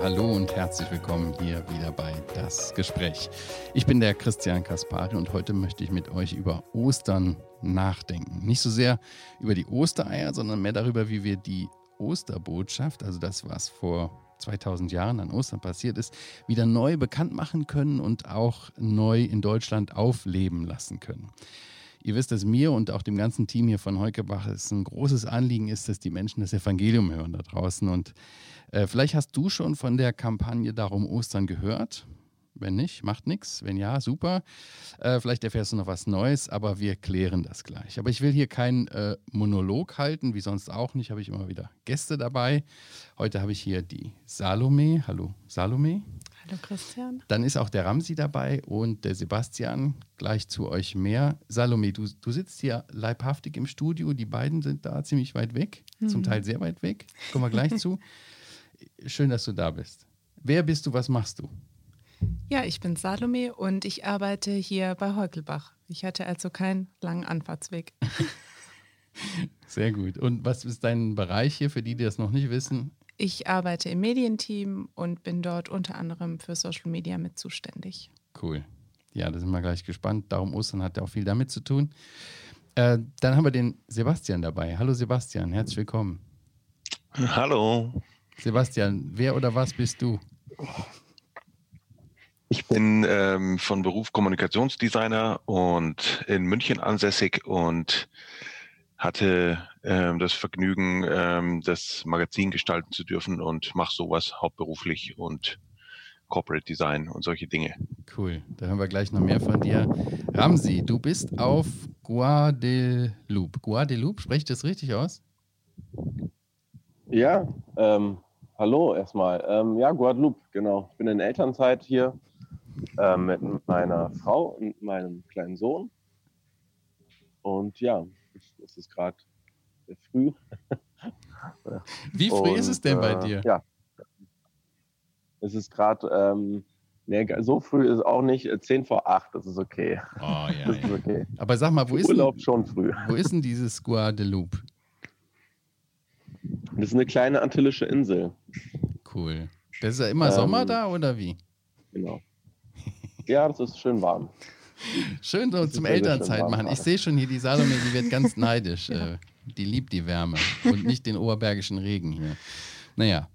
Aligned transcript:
Hallo 0.00 0.32
und 0.32 0.54
herzlich 0.56 0.90
willkommen 0.90 1.34
hier 1.38 1.62
wieder 1.68 1.92
bei 1.92 2.14
Das 2.34 2.72
Gespräch. 2.74 3.28
Ich 3.74 3.84
bin 3.84 4.00
der 4.00 4.14
Christian 4.14 4.64
Kaspari 4.64 5.16
und 5.16 5.32
heute 5.32 5.52
möchte 5.52 5.84
ich 5.84 5.90
mit 5.90 6.08
euch 6.08 6.32
über 6.32 6.64
Ostern 6.72 7.36
nachdenken. 7.62 8.46
Nicht 8.46 8.60
so 8.60 8.70
sehr 8.70 9.00
über 9.38 9.54
die 9.54 9.66
Ostereier, 9.66 10.32
sondern 10.32 10.62
mehr 10.62 10.72
darüber, 10.72 11.08
wie 11.08 11.24
wir 11.24 11.36
die 11.36 11.68
Osterbotschaft, 11.98 13.02
also 13.02 13.18
das, 13.18 13.46
was 13.48 13.68
vor 13.68 14.34
2000 14.38 14.92
Jahren 14.92 15.20
an 15.20 15.30
Ostern 15.30 15.60
passiert 15.60 15.98
ist, 15.98 16.16
wieder 16.46 16.64
neu 16.64 16.96
bekannt 16.96 17.32
machen 17.32 17.66
können 17.66 18.00
und 18.00 18.28
auch 18.28 18.70
neu 18.78 19.22
in 19.22 19.42
Deutschland 19.42 19.94
aufleben 19.94 20.64
lassen 20.64 21.00
können. 21.00 21.28
Ihr 22.08 22.14
wisst, 22.14 22.32
dass 22.32 22.46
mir 22.46 22.72
und 22.72 22.90
auch 22.90 23.02
dem 23.02 23.18
ganzen 23.18 23.46
Team 23.46 23.68
hier 23.68 23.78
von 23.78 23.98
Heukebach 23.98 24.46
es 24.46 24.70
ein 24.70 24.82
großes 24.82 25.26
Anliegen 25.26 25.68
ist, 25.68 25.90
dass 25.90 26.00
die 26.00 26.08
Menschen 26.08 26.40
das 26.40 26.54
Evangelium 26.54 27.12
hören 27.12 27.34
da 27.34 27.40
draußen. 27.40 27.86
Und 27.86 28.14
äh, 28.72 28.86
vielleicht 28.86 29.14
hast 29.14 29.36
du 29.36 29.50
schon 29.50 29.76
von 29.76 29.98
der 29.98 30.14
Kampagne 30.14 30.72
Darum 30.72 31.06
Ostern 31.06 31.46
gehört. 31.46 32.06
Wenn 32.54 32.76
nicht, 32.76 33.04
macht 33.04 33.26
nichts. 33.26 33.62
Wenn 33.62 33.76
ja, 33.76 34.00
super. 34.00 34.42
Äh, 35.00 35.20
vielleicht 35.20 35.44
erfährst 35.44 35.72
du 35.72 35.76
noch 35.76 35.86
was 35.86 36.06
Neues, 36.06 36.48
aber 36.48 36.80
wir 36.80 36.96
klären 36.96 37.42
das 37.42 37.62
gleich. 37.62 37.98
Aber 37.98 38.08
ich 38.08 38.22
will 38.22 38.32
hier 38.32 38.46
keinen 38.46 38.88
äh, 38.88 39.18
Monolog 39.30 39.98
halten, 39.98 40.32
wie 40.32 40.40
sonst 40.40 40.70
auch 40.70 40.94
nicht. 40.94 41.10
Habe 41.10 41.20
ich 41.20 41.28
immer 41.28 41.48
wieder 41.48 41.70
Gäste 41.84 42.16
dabei. 42.16 42.64
Heute 43.18 43.42
habe 43.42 43.52
ich 43.52 43.60
hier 43.60 43.82
die 43.82 44.14
Salome. 44.24 45.04
Hallo, 45.06 45.34
Salome. 45.46 46.00
Hallo 46.48 46.60
Christian. 46.62 47.22
Dann 47.28 47.44
ist 47.44 47.58
auch 47.58 47.68
der 47.68 47.84
Ramsi 47.84 48.14
dabei 48.14 48.62
und 48.64 49.04
der 49.04 49.14
Sebastian. 49.14 49.96
Gleich 50.16 50.48
zu 50.48 50.70
euch 50.70 50.94
mehr. 50.94 51.38
Salome, 51.48 51.92
du, 51.92 52.06
du 52.20 52.30
sitzt 52.30 52.60
hier 52.60 52.86
leibhaftig 52.90 53.56
im 53.58 53.66
Studio. 53.66 54.14
Die 54.14 54.24
beiden 54.24 54.62
sind 54.62 54.86
da 54.86 55.04
ziemlich 55.04 55.34
weit 55.34 55.54
weg, 55.54 55.84
mhm. 55.98 56.08
zum 56.08 56.22
Teil 56.22 56.42
sehr 56.44 56.58
weit 56.60 56.82
weg. 56.82 57.06
Kommen 57.32 57.44
wir 57.44 57.50
gleich 57.50 57.76
zu. 57.78 57.98
Schön, 59.04 59.28
dass 59.28 59.44
du 59.44 59.52
da 59.52 59.70
bist. 59.70 60.06
Wer 60.36 60.62
bist 60.62 60.86
du? 60.86 60.92
Was 60.94 61.10
machst 61.10 61.40
du? 61.40 61.50
Ja, 62.48 62.64
ich 62.64 62.80
bin 62.80 62.96
Salome 62.96 63.54
und 63.54 63.84
ich 63.84 64.06
arbeite 64.06 64.52
hier 64.52 64.94
bei 64.94 65.14
Heukelbach. 65.14 65.74
Ich 65.88 66.04
hatte 66.04 66.24
also 66.24 66.48
keinen 66.48 66.88
langen 67.02 67.24
Anfahrtsweg. 67.24 67.92
Sehr 69.66 69.92
gut. 69.92 70.16
Und 70.16 70.46
was 70.46 70.64
ist 70.64 70.82
dein 70.82 71.14
Bereich 71.14 71.56
hier 71.56 71.68
für 71.68 71.82
die, 71.82 71.94
die 71.94 72.04
das 72.04 72.16
noch 72.16 72.30
nicht 72.30 72.48
wissen? 72.48 72.92
Ich 73.20 73.48
arbeite 73.48 73.88
im 73.88 73.98
Medienteam 73.98 74.90
und 74.94 75.24
bin 75.24 75.42
dort 75.42 75.68
unter 75.68 75.96
anderem 75.96 76.38
für 76.38 76.54
Social 76.54 76.88
Media 76.88 77.18
mit 77.18 77.36
zuständig. 77.36 78.12
Cool. 78.40 78.64
Ja, 79.12 79.28
da 79.28 79.40
sind 79.40 79.50
wir 79.50 79.60
gleich 79.60 79.82
gespannt. 79.82 80.26
Darum 80.28 80.54
Ostern 80.54 80.84
hat 80.84 80.96
ja 80.96 81.02
auch 81.02 81.08
viel 81.08 81.24
damit 81.24 81.50
zu 81.50 81.58
tun. 81.58 81.90
Äh, 82.76 82.98
dann 83.20 83.34
haben 83.34 83.42
wir 83.42 83.50
den 83.50 83.76
Sebastian 83.88 84.40
dabei. 84.40 84.78
Hallo 84.78 84.94
Sebastian, 84.94 85.52
herzlich 85.52 85.78
willkommen. 85.78 86.20
Hallo. 87.14 87.92
Sebastian, 88.38 89.10
wer 89.14 89.34
oder 89.34 89.52
was 89.52 89.72
bist 89.72 90.00
du? 90.00 90.20
Ich 92.48 92.66
bin 92.66 93.04
ähm, 93.08 93.58
von 93.58 93.82
Beruf 93.82 94.12
Kommunikationsdesigner 94.12 95.40
und 95.44 96.24
in 96.28 96.44
München 96.44 96.78
ansässig 96.78 97.44
und 97.44 98.08
hatte 98.98 99.58
ähm, 99.84 100.18
das 100.18 100.32
Vergnügen, 100.32 101.04
ähm, 101.08 101.60
das 101.64 102.02
Magazin 102.04 102.50
gestalten 102.50 102.90
zu 102.90 103.04
dürfen 103.04 103.40
und 103.40 103.74
mache 103.74 103.94
sowas 103.94 104.34
hauptberuflich 104.42 105.16
und 105.16 105.58
Corporate 106.26 106.64
Design 106.66 107.08
und 107.08 107.22
solche 107.22 107.46
Dinge. 107.46 107.74
Cool, 108.16 108.42
da 108.56 108.66
hören 108.66 108.78
wir 108.78 108.88
gleich 108.88 109.12
noch 109.12 109.20
mehr 109.20 109.40
von 109.40 109.60
dir. 109.60 109.88
Ramsi, 110.34 110.84
du 110.84 110.98
bist 110.98 111.38
auf 111.38 111.66
Guadeloupe. 112.02 113.60
Guadeloupe, 113.60 114.20
spreche 114.20 114.38
ich 114.38 114.44
das 114.44 114.64
richtig 114.64 114.92
aus? 114.94 115.22
Ja, 117.06 117.48
ähm, 117.76 118.18
hallo 118.58 118.94
erstmal. 118.94 119.42
Ähm, 119.48 119.78
ja, 119.78 119.92
Guadeloupe, 119.92 120.40
genau. 120.52 120.88
Ich 120.90 120.98
bin 120.98 121.06
in 121.06 121.20
Elternzeit 121.20 121.82
hier 121.82 122.18
äh, 122.98 123.16
mit 123.16 123.40
meiner 123.66 124.10
Frau 124.10 124.56
und 124.58 124.82
meinem 124.82 125.24
kleinen 125.28 125.56
Sohn. 125.56 125.90
Und 127.42 127.80
ja, 127.80 128.04
es 128.68 128.76
ist 128.76 128.94
gerade 128.94 129.16
früh. 130.10 130.32
Wie 132.12 132.28
früh 132.28 132.50
und, 132.50 132.58
ist 132.58 132.68
es 132.68 132.80
denn 132.80 133.00
bei 133.00 133.12
äh, 133.12 133.20
dir? 133.20 133.40
Ja, 133.44 133.62
es 135.40 135.54
ist 135.54 135.70
gerade, 135.70 136.08
ähm, 136.08 136.64
nee, 137.06 137.26
so 137.40 137.60
früh 137.60 137.86
ist 137.86 137.98
es 137.98 138.04
auch 138.04 138.22
nicht, 138.22 138.48
10 138.60 138.82
äh, 138.82 138.84
vor 138.84 139.08
8, 139.08 139.34
das 139.34 139.46
ist 139.46 139.58
okay. 139.58 140.00
Oh, 140.20 140.22
ja, 140.22 140.52
das 140.66 140.76
ist 140.78 140.90
okay. 140.90 141.26
Aber 141.38 141.56
sag 141.56 141.72
mal, 141.72 141.88
wo 141.88 141.96
ist 141.96 142.08
Urlaub 142.08 142.36
denn, 142.36 142.40
schon 142.40 142.66
früh. 142.66 142.92
Wo 143.08 143.14
ist 143.14 143.32
denn 143.32 143.42
dieses 143.42 143.82
Guadeloupe? 143.82 144.58
Das 146.72 146.88
ist 146.88 146.94
eine 146.94 147.06
kleine 147.06 147.42
antillische 147.42 147.84
Insel. 147.86 148.32
Cool. 149.14 149.48
Das 149.80 149.94
ist 149.94 150.00
ja 150.00 150.08
immer 150.08 150.26
ähm, 150.26 150.32
Sommer 150.32 150.64
da 150.64 150.86
oder 150.86 151.16
wie? 151.16 151.36
Genau. 151.92 152.20
Ja, 153.26 153.48
das 153.48 153.60
ist 153.60 153.78
schön 153.78 154.00
warm. 154.00 154.30
Schön 155.20 155.50
so 155.50 155.66
zum 155.66 155.84
Elternzeit 155.84 156.48
machen. 156.48 156.68
Ich 156.68 156.78
sehe 156.78 156.98
schon 156.98 157.16
hier 157.16 157.26
die 157.26 157.38
Salome, 157.38 157.74
die 157.86 157.94
wird 157.94 158.10
ganz 158.10 158.36
neidisch. 158.36 158.88
ja. 158.88 159.14
Äh, 159.14 159.18
die 159.56 159.64
liebt 159.64 159.92
die 159.94 160.06
Wärme 160.06 160.36
und 160.64 160.84
nicht 160.84 161.06
den 161.06 161.16
oberbergischen 161.16 161.78
Regen 161.78 162.12
hier. 162.12 162.36
Naja. 162.96 163.28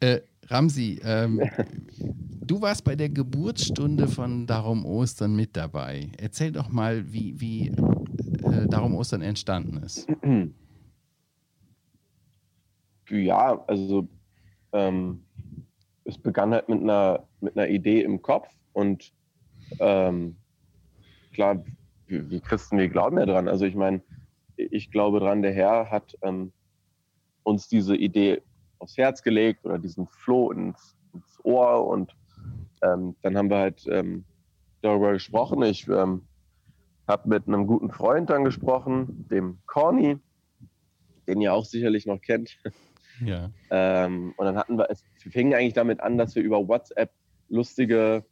Äh, 0.00 0.20
Ramsi, 0.46 1.00
ähm, 1.04 1.40
du 2.40 2.60
warst 2.60 2.82
bei 2.82 2.96
der 2.96 3.08
Geburtsstunde 3.08 4.08
von 4.08 4.46
Darum 4.46 4.84
Ostern 4.84 5.36
mit 5.36 5.56
dabei. 5.56 6.08
Erzähl 6.18 6.50
doch 6.50 6.70
mal, 6.70 7.12
wie, 7.12 7.40
wie 7.40 7.68
äh, 7.68 8.66
Darum 8.68 8.94
Ostern 8.94 9.22
entstanden 9.22 9.82
ist. 9.82 10.08
Ja, 13.12 13.60
also 13.66 14.06
ähm, 14.72 15.24
es 16.04 16.16
begann 16.16 16.52
halt 16.52 16.68
mit 16.68 16.80
einer, 16.80 17.26
mit 17.40 17.56
einer 17.56 17.68
Idee 17.68 18.02
im 18.02 18.22
Kopf 18.22 18.48
und 18.72 19.12
ähm, 19.80 20.36
klar, 21.40 21.64
wir, 22.06 22.28
wir, 22.28 22.40
Christen, 22.40 22.76
wir 22.76 22.90
glauben 22.90 23.16
ja 23.18 23.24
dran. 23.24 23.48
Also 23.48 23.64
ich 23.64 23.74
meine, 23.74 24.02
ich 24.56 24.90
glaube 24.90 25.20
dran, 25.20 25.40
der 25.40 25.54
Herr 25.54 25.90
hat 25.90 26.18
ähm, 26.20 26.52
uns 27.44 27.66
diese 27.66 27.96
Idee 27.96 28.42
aufs 28.78 28.98
Herz 28.98 29.22
gelegt 29.22 29.64
oder 29.64 29.78
diesen 29.78 30.06
Floh 30.06 30.52
ins, 30.52 30.98
ins 31.14 31.42
Ohr 31.42 31.86
und 31.86 32.14
ähm, 32.82 33.16
dann 33.22 33.38
haben 33.38 33.48
wir 33.48 33.56
halt 33.56 33.86
ähm, 33.88 34.26
darüber 34.82 35.14
gesprochen. 35.14 35.62
Ich 35.62 35.88
ähm, 35.88 36.26
habe 37.08 37.26
mit 37.30 37.48
einem 37.48 37.66
guten 37.66 37.90
Freund 37.90 38.28
dann 38.28 38.44
gesprochen, 38.44 39.26
dem 39.30 39.60
Corny, 39.66 40.18
den 41.26 41.40
ihr 41.40 41.54
auch 41.54 41.64
sicherlich 41.64 42.04
noch 42.04 42.20
kennt. 42.20 42.58
Ja. 43.24 43.50
Ähm, 43.72 44.34
und 44.36 44.46
dann 44.46 44.56
hatten 44.56 44.76
wir, 44.76 44.90
es 44.90 45.04
fing 45.30 45.54
eigentlich 45.54 45.74
damit 45.74 46.00
an, 46.00 46.18
dass 46.18 46.34
wir 46.34 46.42
über 46.42 46.66
WhatsApp 46.66 47.12
lustige 47.48 48.24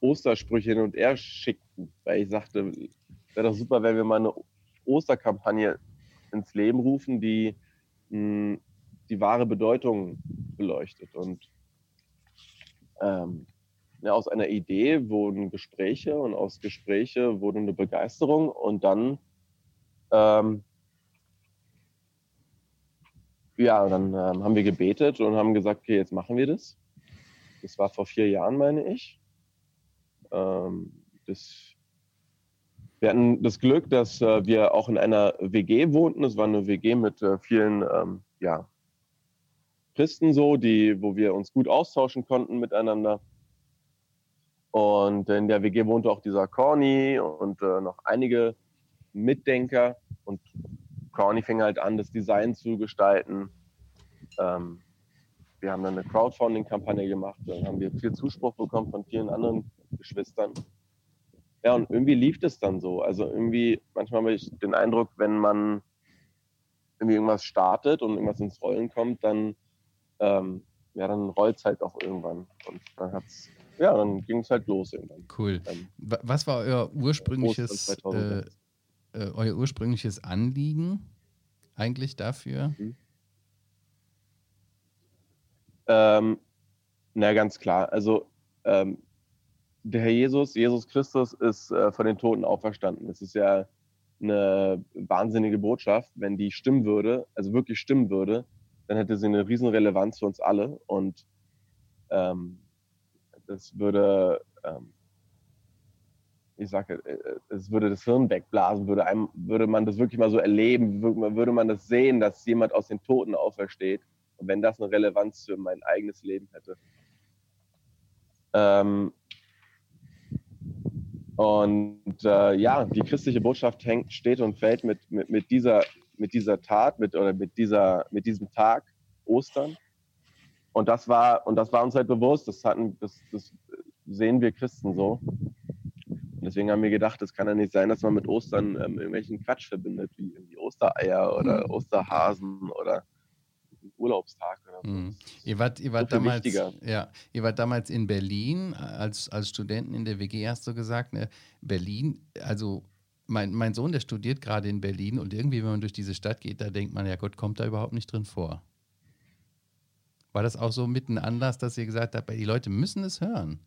Ostersprüche 0.00 0.70
hin 0.70 0.80
und 0.80 0.96
her 0.96 1.16
schickten, 1.16 1.92
weil 2.04 2.22
ich 2.22 2.30
sagte, 2.30 2.72
wäre 3.34 3.48
doch 3.48 3.54
super, 3.54 3.82
wenn 3.82 3.96
wir 3.96 4.04
mal 4.04 4.16
eine 4.16 4.32
Osterkampagne 4.84 5.78
ins 6.32 6.54
Leben 6.54 6.80
rufen, 6.80 7.20
die 7.20 7.54
mh, 8.08 8.18
hm, 8.18 8.60
die 9.08 9.20
wahre 9.20 9.44
Bedeutung 9.44 10.18
beleuchtet. 10.56 11.14
Und 11.14 11.48
ähm, 13.00 13.46
ja, 14.02 14.12
aus 14.12 14.28
einer 14.28 14.48
Idee 14.48 15.08
wurden 15.08 15.50
Gespräche 15.50 16.16
und 16.16 16.34
aus 16.34 16.60
Gespräche 16.60 17.40
wurde 17.40 17.58
eine 17.58 17.72
Begeisterung 17.72 18.48
und 18.48 18.84
dann 18.84 19.18
ähm, 20.12 20.62
ja, 23.56 23.86
dann 23.88 24.14
ähm, 24.14 24.42
haben 24.42 24.54
wir 24.54 24.62
gebetet 24.62 25.20
und 25.20 25.36
haben 25.36 25.52
gesagt, 25.52 25.80
okay, 25.82 25.96
jetzt 25.96 26.12
machen 26.12 26.36
wir 26.36 26.46
das. 26.46 26.78
Das 27.60 27.76
war 27.78 27.90
vor 27.90 28.06
vier 28.06 28.28
Jahren, 28.28 28.56
meine 28.56 28.86
ich. 28.86 29.19
Ähm, 30.32 30.92
das, 31.26 31.74
wir 33.00 33.10
hatten 33.10 33.42
das 33.42 33.58
Glück, 33.58 33.88
dass 33.90 34.20
äh, 34.20 34.44
wir 34.46 34.74
auch 34.74 34.88
in 34.88 34.98
einer 34.98 35.34
WG 35.40 35.92
wohnten. 35.92 36.24
Es 36.24 36.36
war 36.36 36.44
eine 36.44 36.66
WG 36.66 36.94
mit 36.94 37.22
äh, 37.22 37.38
vielen 37.38 37.82
ähm, 37.82 38.22
ja, 38.40 38.68
Christen 39.94 40.32
so, 40.32 40.56
die, 40.56 41.00
wo 41.00 41.16
wir 41.16 41.34
uns 41.34 41.52
gut 41.52 41.68
austauschen 41.68 42.24
konnten 42.24 42.58
miteinander. 42.58 43.20
Und 44.70 45.28
in 45.28 45.48
der 45.48 45.62
WG 45.62 45.84
wohnte 45.86 46.10
auch 46.10 46.20
dieser 46.20 46.46
Corny 46.46 47.18
und 47.18 47.60
äh, 47.60 47.80
noch 47.80 47.98
einige 48.04 48.54
Mitdenker. 49.12 49.96
Und 50.24 50.40
Corny 51.12 51.42
fing 51.42 51.60
halt 51.60 51.78
an, 51.78 51.96
das 51.96 52.12
Design 52.12 52.54
zu 52.54 52.78
gestalten. 52.78 53.50
Ähm, 54.38 54.80
wir 55.58 55.72
haben 55.72 55.82
dann 55.82 55.98
eine 55.98 56.08
Crowdfunding-Kampagne 56.08 57.08
gemacht. 57.08 57.38
Dann 57.46 57.66
haben 57.66 57.80
wir 57.80 57.90
viel 57.90 58.12
Zuspruch 58.12 58.54
bekommen 58.54 58.90
von 58.90 59.04
vielen 59.04 59.28
anderen 59.28 59.70
Geschwistern. 59.96 60.52
Ja, 61.62 61.74
und 61.74 61.90
irgendwie 61.90 62.14
lief 62.14 62.38
das 62.38 62.58
dann 62.58 62.80
so. 62.80 63.02
Also 63.02 63.26
irgendwie, 63.26 63.82
manchmal 63.94 64.22
habe 64.22 64.32
ich 64.32 64.50
den 64.62 64.74
Eindruck, 64.74 65.10
wenn 65.16 65.38
man 65.38 65.82
irgendwie 66.98 67.14
irgendwas 67.14 67.44
startet 67.44 68.02
und 68.02 68.12
irgendwas 68.12 68.40
ins 68.40 68.60
Rollen 68.62 68.88
kommt, 68.90 69.22
dann, 69.24 69.56
ähm, 70.20 70.62
ja, 70.94 71.06
dann 71.08 71.30
rollt 71.30 71.58
es 71.58 71.64
halt 71.64 71.82
auch 71.82 71.96
irgendwann. 72.02 72.46
Und 72.66 72.80
dann 72.96 73.12
hat's, 73.12 73.48
ja, 73.78 73.94
dann 73.96 74.24
ging 74.26 74.40
es 74.40 74.50
halt 74.50 74.66
los 74.66 74.92
irgendwann. 74.92 75.26
Cool. 75.36 75.60
Ähm, 75.66 75.88
Was 75.98 76.46
war 76.46 76.58
euer 76.58 76.92
ursprüngliches, 76.94 77.96
äh, 78.04 78.38
äh, 78.38 79.30
euer 79.34 79.54
ursprüngliches 79.56 80.22
Anliegen 80.22 81.10
eigentlich 81.74 82.16
dafür? 82.16 82.74
Mhm. 82.78 82.96
Ähm, 85.86 86.38
na, 87.14 87.32
ganz 87.32 87.58
klar. 87.58 87.92
Also 87.92 88.30
ähm, 88.64 88.98
der 89.82 90.02
Herr 90.02 90.10
Jesus, 90.10 90.54
Jesus 90.54 90.86
Christus, 90.88 91.32
ist 91.32 91.70
äh, 91.70 91.92
von 91.92 92.06
den 92.06 92.18
Toten 92.18 92.44
auferstanden. 92.44 93.06
Das 93.06 93.22
ist 93.22 93.34
ja 93.34 93.66
eine 94.20 94.84
wahnsinnige 94.94 95.58
Botschaft. 95.58 96.10
Wenn 96.14 96.36
die 96.36 96.50
stimmen 96.50 96.84
würde, 96.84 97.26
also 97.34 97.52
wirklich 97.52 97.78
stimmen 97.78 98.10
würde, 98.10 98.44
dann 98.86 98.96
hätte 98.96 99.16
sie 99.16 99.26
eine 99.26 99.48
riesen 99.48 99.68
Relevanz 99.68 100.18
für 100.18 100.26
uns 100.26 100.40
alle. 100.40 100.80
Und 100.86 101.26
ähm, 102.10 102.58
das 103.46 103.78
würde, 103.78 104.42
ähm, 104.64 104.92
ich 106.56 106.68
sage, 106.68 107.02
äh, 107.04 107.54
es 107.54 107.70
würde 107.70 107.88
das 107.88 108.04
Hirn 108.04 108.28
wegblasen, 108.28 108.86
würde, 108.86 109.06
einem, 109.06 109.28
würde 109.32 109.66
man 109.66 109.86
das 109.86 109.96
wirklich 109.96 110.18
mal 110.18 110.30
so 110.30 110.38
erleben, 110.38 111.02
würde 111.02 111.52
man 111.52 111.68
das 111.68 111.88
sehen, 111.88 112.20
dass 112.20 112.44
jemand 112.44 112.74
aus 112.74 112.88
den 112.88 113.02
Toten 113.02 113.34
aufersteht. 113.34 114.02
Und 114.36 114.48
wenn 114.48 114.60
das 114.60 114.80
eine 114.80 114.90
Relevanz 114.90 115.46
für 115.46 115.56
mein 115.56 115.82
eigenes 115.82 116.22
Leben 116.22 116.48
hätte. 116.52 116.76
Ähm, 118.52 119.12
und 121.40 122.22
äh, 122.22 122.52
ja, 122.56 122.84
die 122.84 123.00
christliche 123.00 123.40
Botschaft 123.40 123.82
hängt, 123.86 124.12
steht 124.12 124.42
und 124.42 124.58
fällt 124.58 124.84
mit, 124.84 124.98
mit, 125.10 125.30
mit, 125.30 125.50
dieser, 125.50 125.82
mit 126.18 126.34
dieser 126.34 126.60
Tat 126.60 126.98
mit, 126.98 127.16
oder 127.16 127.32
mit, 127.32 127.56
dieser, 127.56 128.04
mit 128.10 128.26
diesem 128.26 128.50
Tag 128.50 128.84
Ostern. 129.24 129.74
Und 130.72 130.86
das 130.90 131.08
war, 131.08 131.46
und 131.46 131.56
das 131.56 131.72
war 131.72 131.82
uns 131.82 131.94
halt 131.94 132.08
bewusst, 132.08 132.46
das, 132.46 132.62
hatten, 132.62 132.98
das, 133.00 133.18
das 133.32 133.54
sehen 134.04 134.42
wir 134.42 134.52
Christen 134.52 134.94
so. 134.94 135.18
Und 135.22 136.42
deswegen 136.42 136.70
haben 136.70 136.82
wir 136.82 136.90
gedacht, 136.90 137.22
es 137.22 137.32
kann 137.32 137.46
ja 137.46 137.54
nicht 137.54 137.72
sein, 137.72 137.88
dass 137.88 138.02
man 138.02 138.12
mit 138.12 138.28
Ostern 138.28 138.76
ähm, 138.76 138.98
irgendwelchen 138.98 139.42
Quatsch 139.42 139.66
verbindet, 139.66 140.10
wie 140.18 140.34
irgendwie 140.34 140.58
Ostereier 140.58 141.38
oder 141.38 141.64
mhm. 141.64 141.70
Osterhasen 141.70 142.70
oder 142.70 143.04
Urlaubstag 144.00 144.58
oder 144.68 144.80
so. 144.82 144.90
Mhm. 144.90 145.16
Ihr 145.44 145.58
wart, 145.58 145.78
ihr 145.80 145.92
wart 145.92 146.10
so 146.10 146.16
damals, 146.16 146.44
ja, 146.82 147.08
ihr 147.32 147.42
wart 147.42 147.58
damals 147.58 147.90
in 147.90 148.06
Berlin 148.06 148.74
als, 148.74 149.28
als 149.28 149.48
Studenten 149.48 149.94
in 149.94 150.04
der 150.04 150.18
WG, 150.18 150.48
hast 150.48 150.66
du 150.66 150.74
gesagt, 150.74 151.12
ne? 151.12 151.28
Berlin, 151.60 152.20
also 152.40 152.82
mein, 153.26 153.52
mein 153.52 153.74
Sohn, 153.74 153.92
der 153.92 154.00
studiert 154.00 154.40
gerade 154.40 154.68
in 154.68 154.80
Berlin 154.80 155.18
und 155.18 155.32
irgendwie, 155.32 155.62
wenn 155.62 155.70
man 155.70 155.80
durch 155.80 155.92
diese 155.92 156.14
Stadt 156.14 156.40
geht, 156.40 156.60
da 156.60 156.70
denkt 156.70 156.92
man, 156.94 157.06
ja 157.06 157.16
Gott 157.16 157.36
kommt 157.36 157.60
da 157.60 157.66
überhaupt 157.66 157.92
nicht 157.92 158.12
drin 158.12 158.24
vor. 158.24 158.62
War 160.32 160.42
das 160.42 160.56
auch 160.56 160.72
so 160.72 160.86
mit 160.86 161.08
ein 161.08 161.18
Anlass, 161.18 161.58
dass 161.58 161.76
ihr 161.76 161.86
gesagt 161.86 162.14
habt, 162.14 162.30
die 162.30 162.44
Leute 162.44 162.70
müssen 162.70 163.04
es 163.04 163.20
hören? 163.20 163.60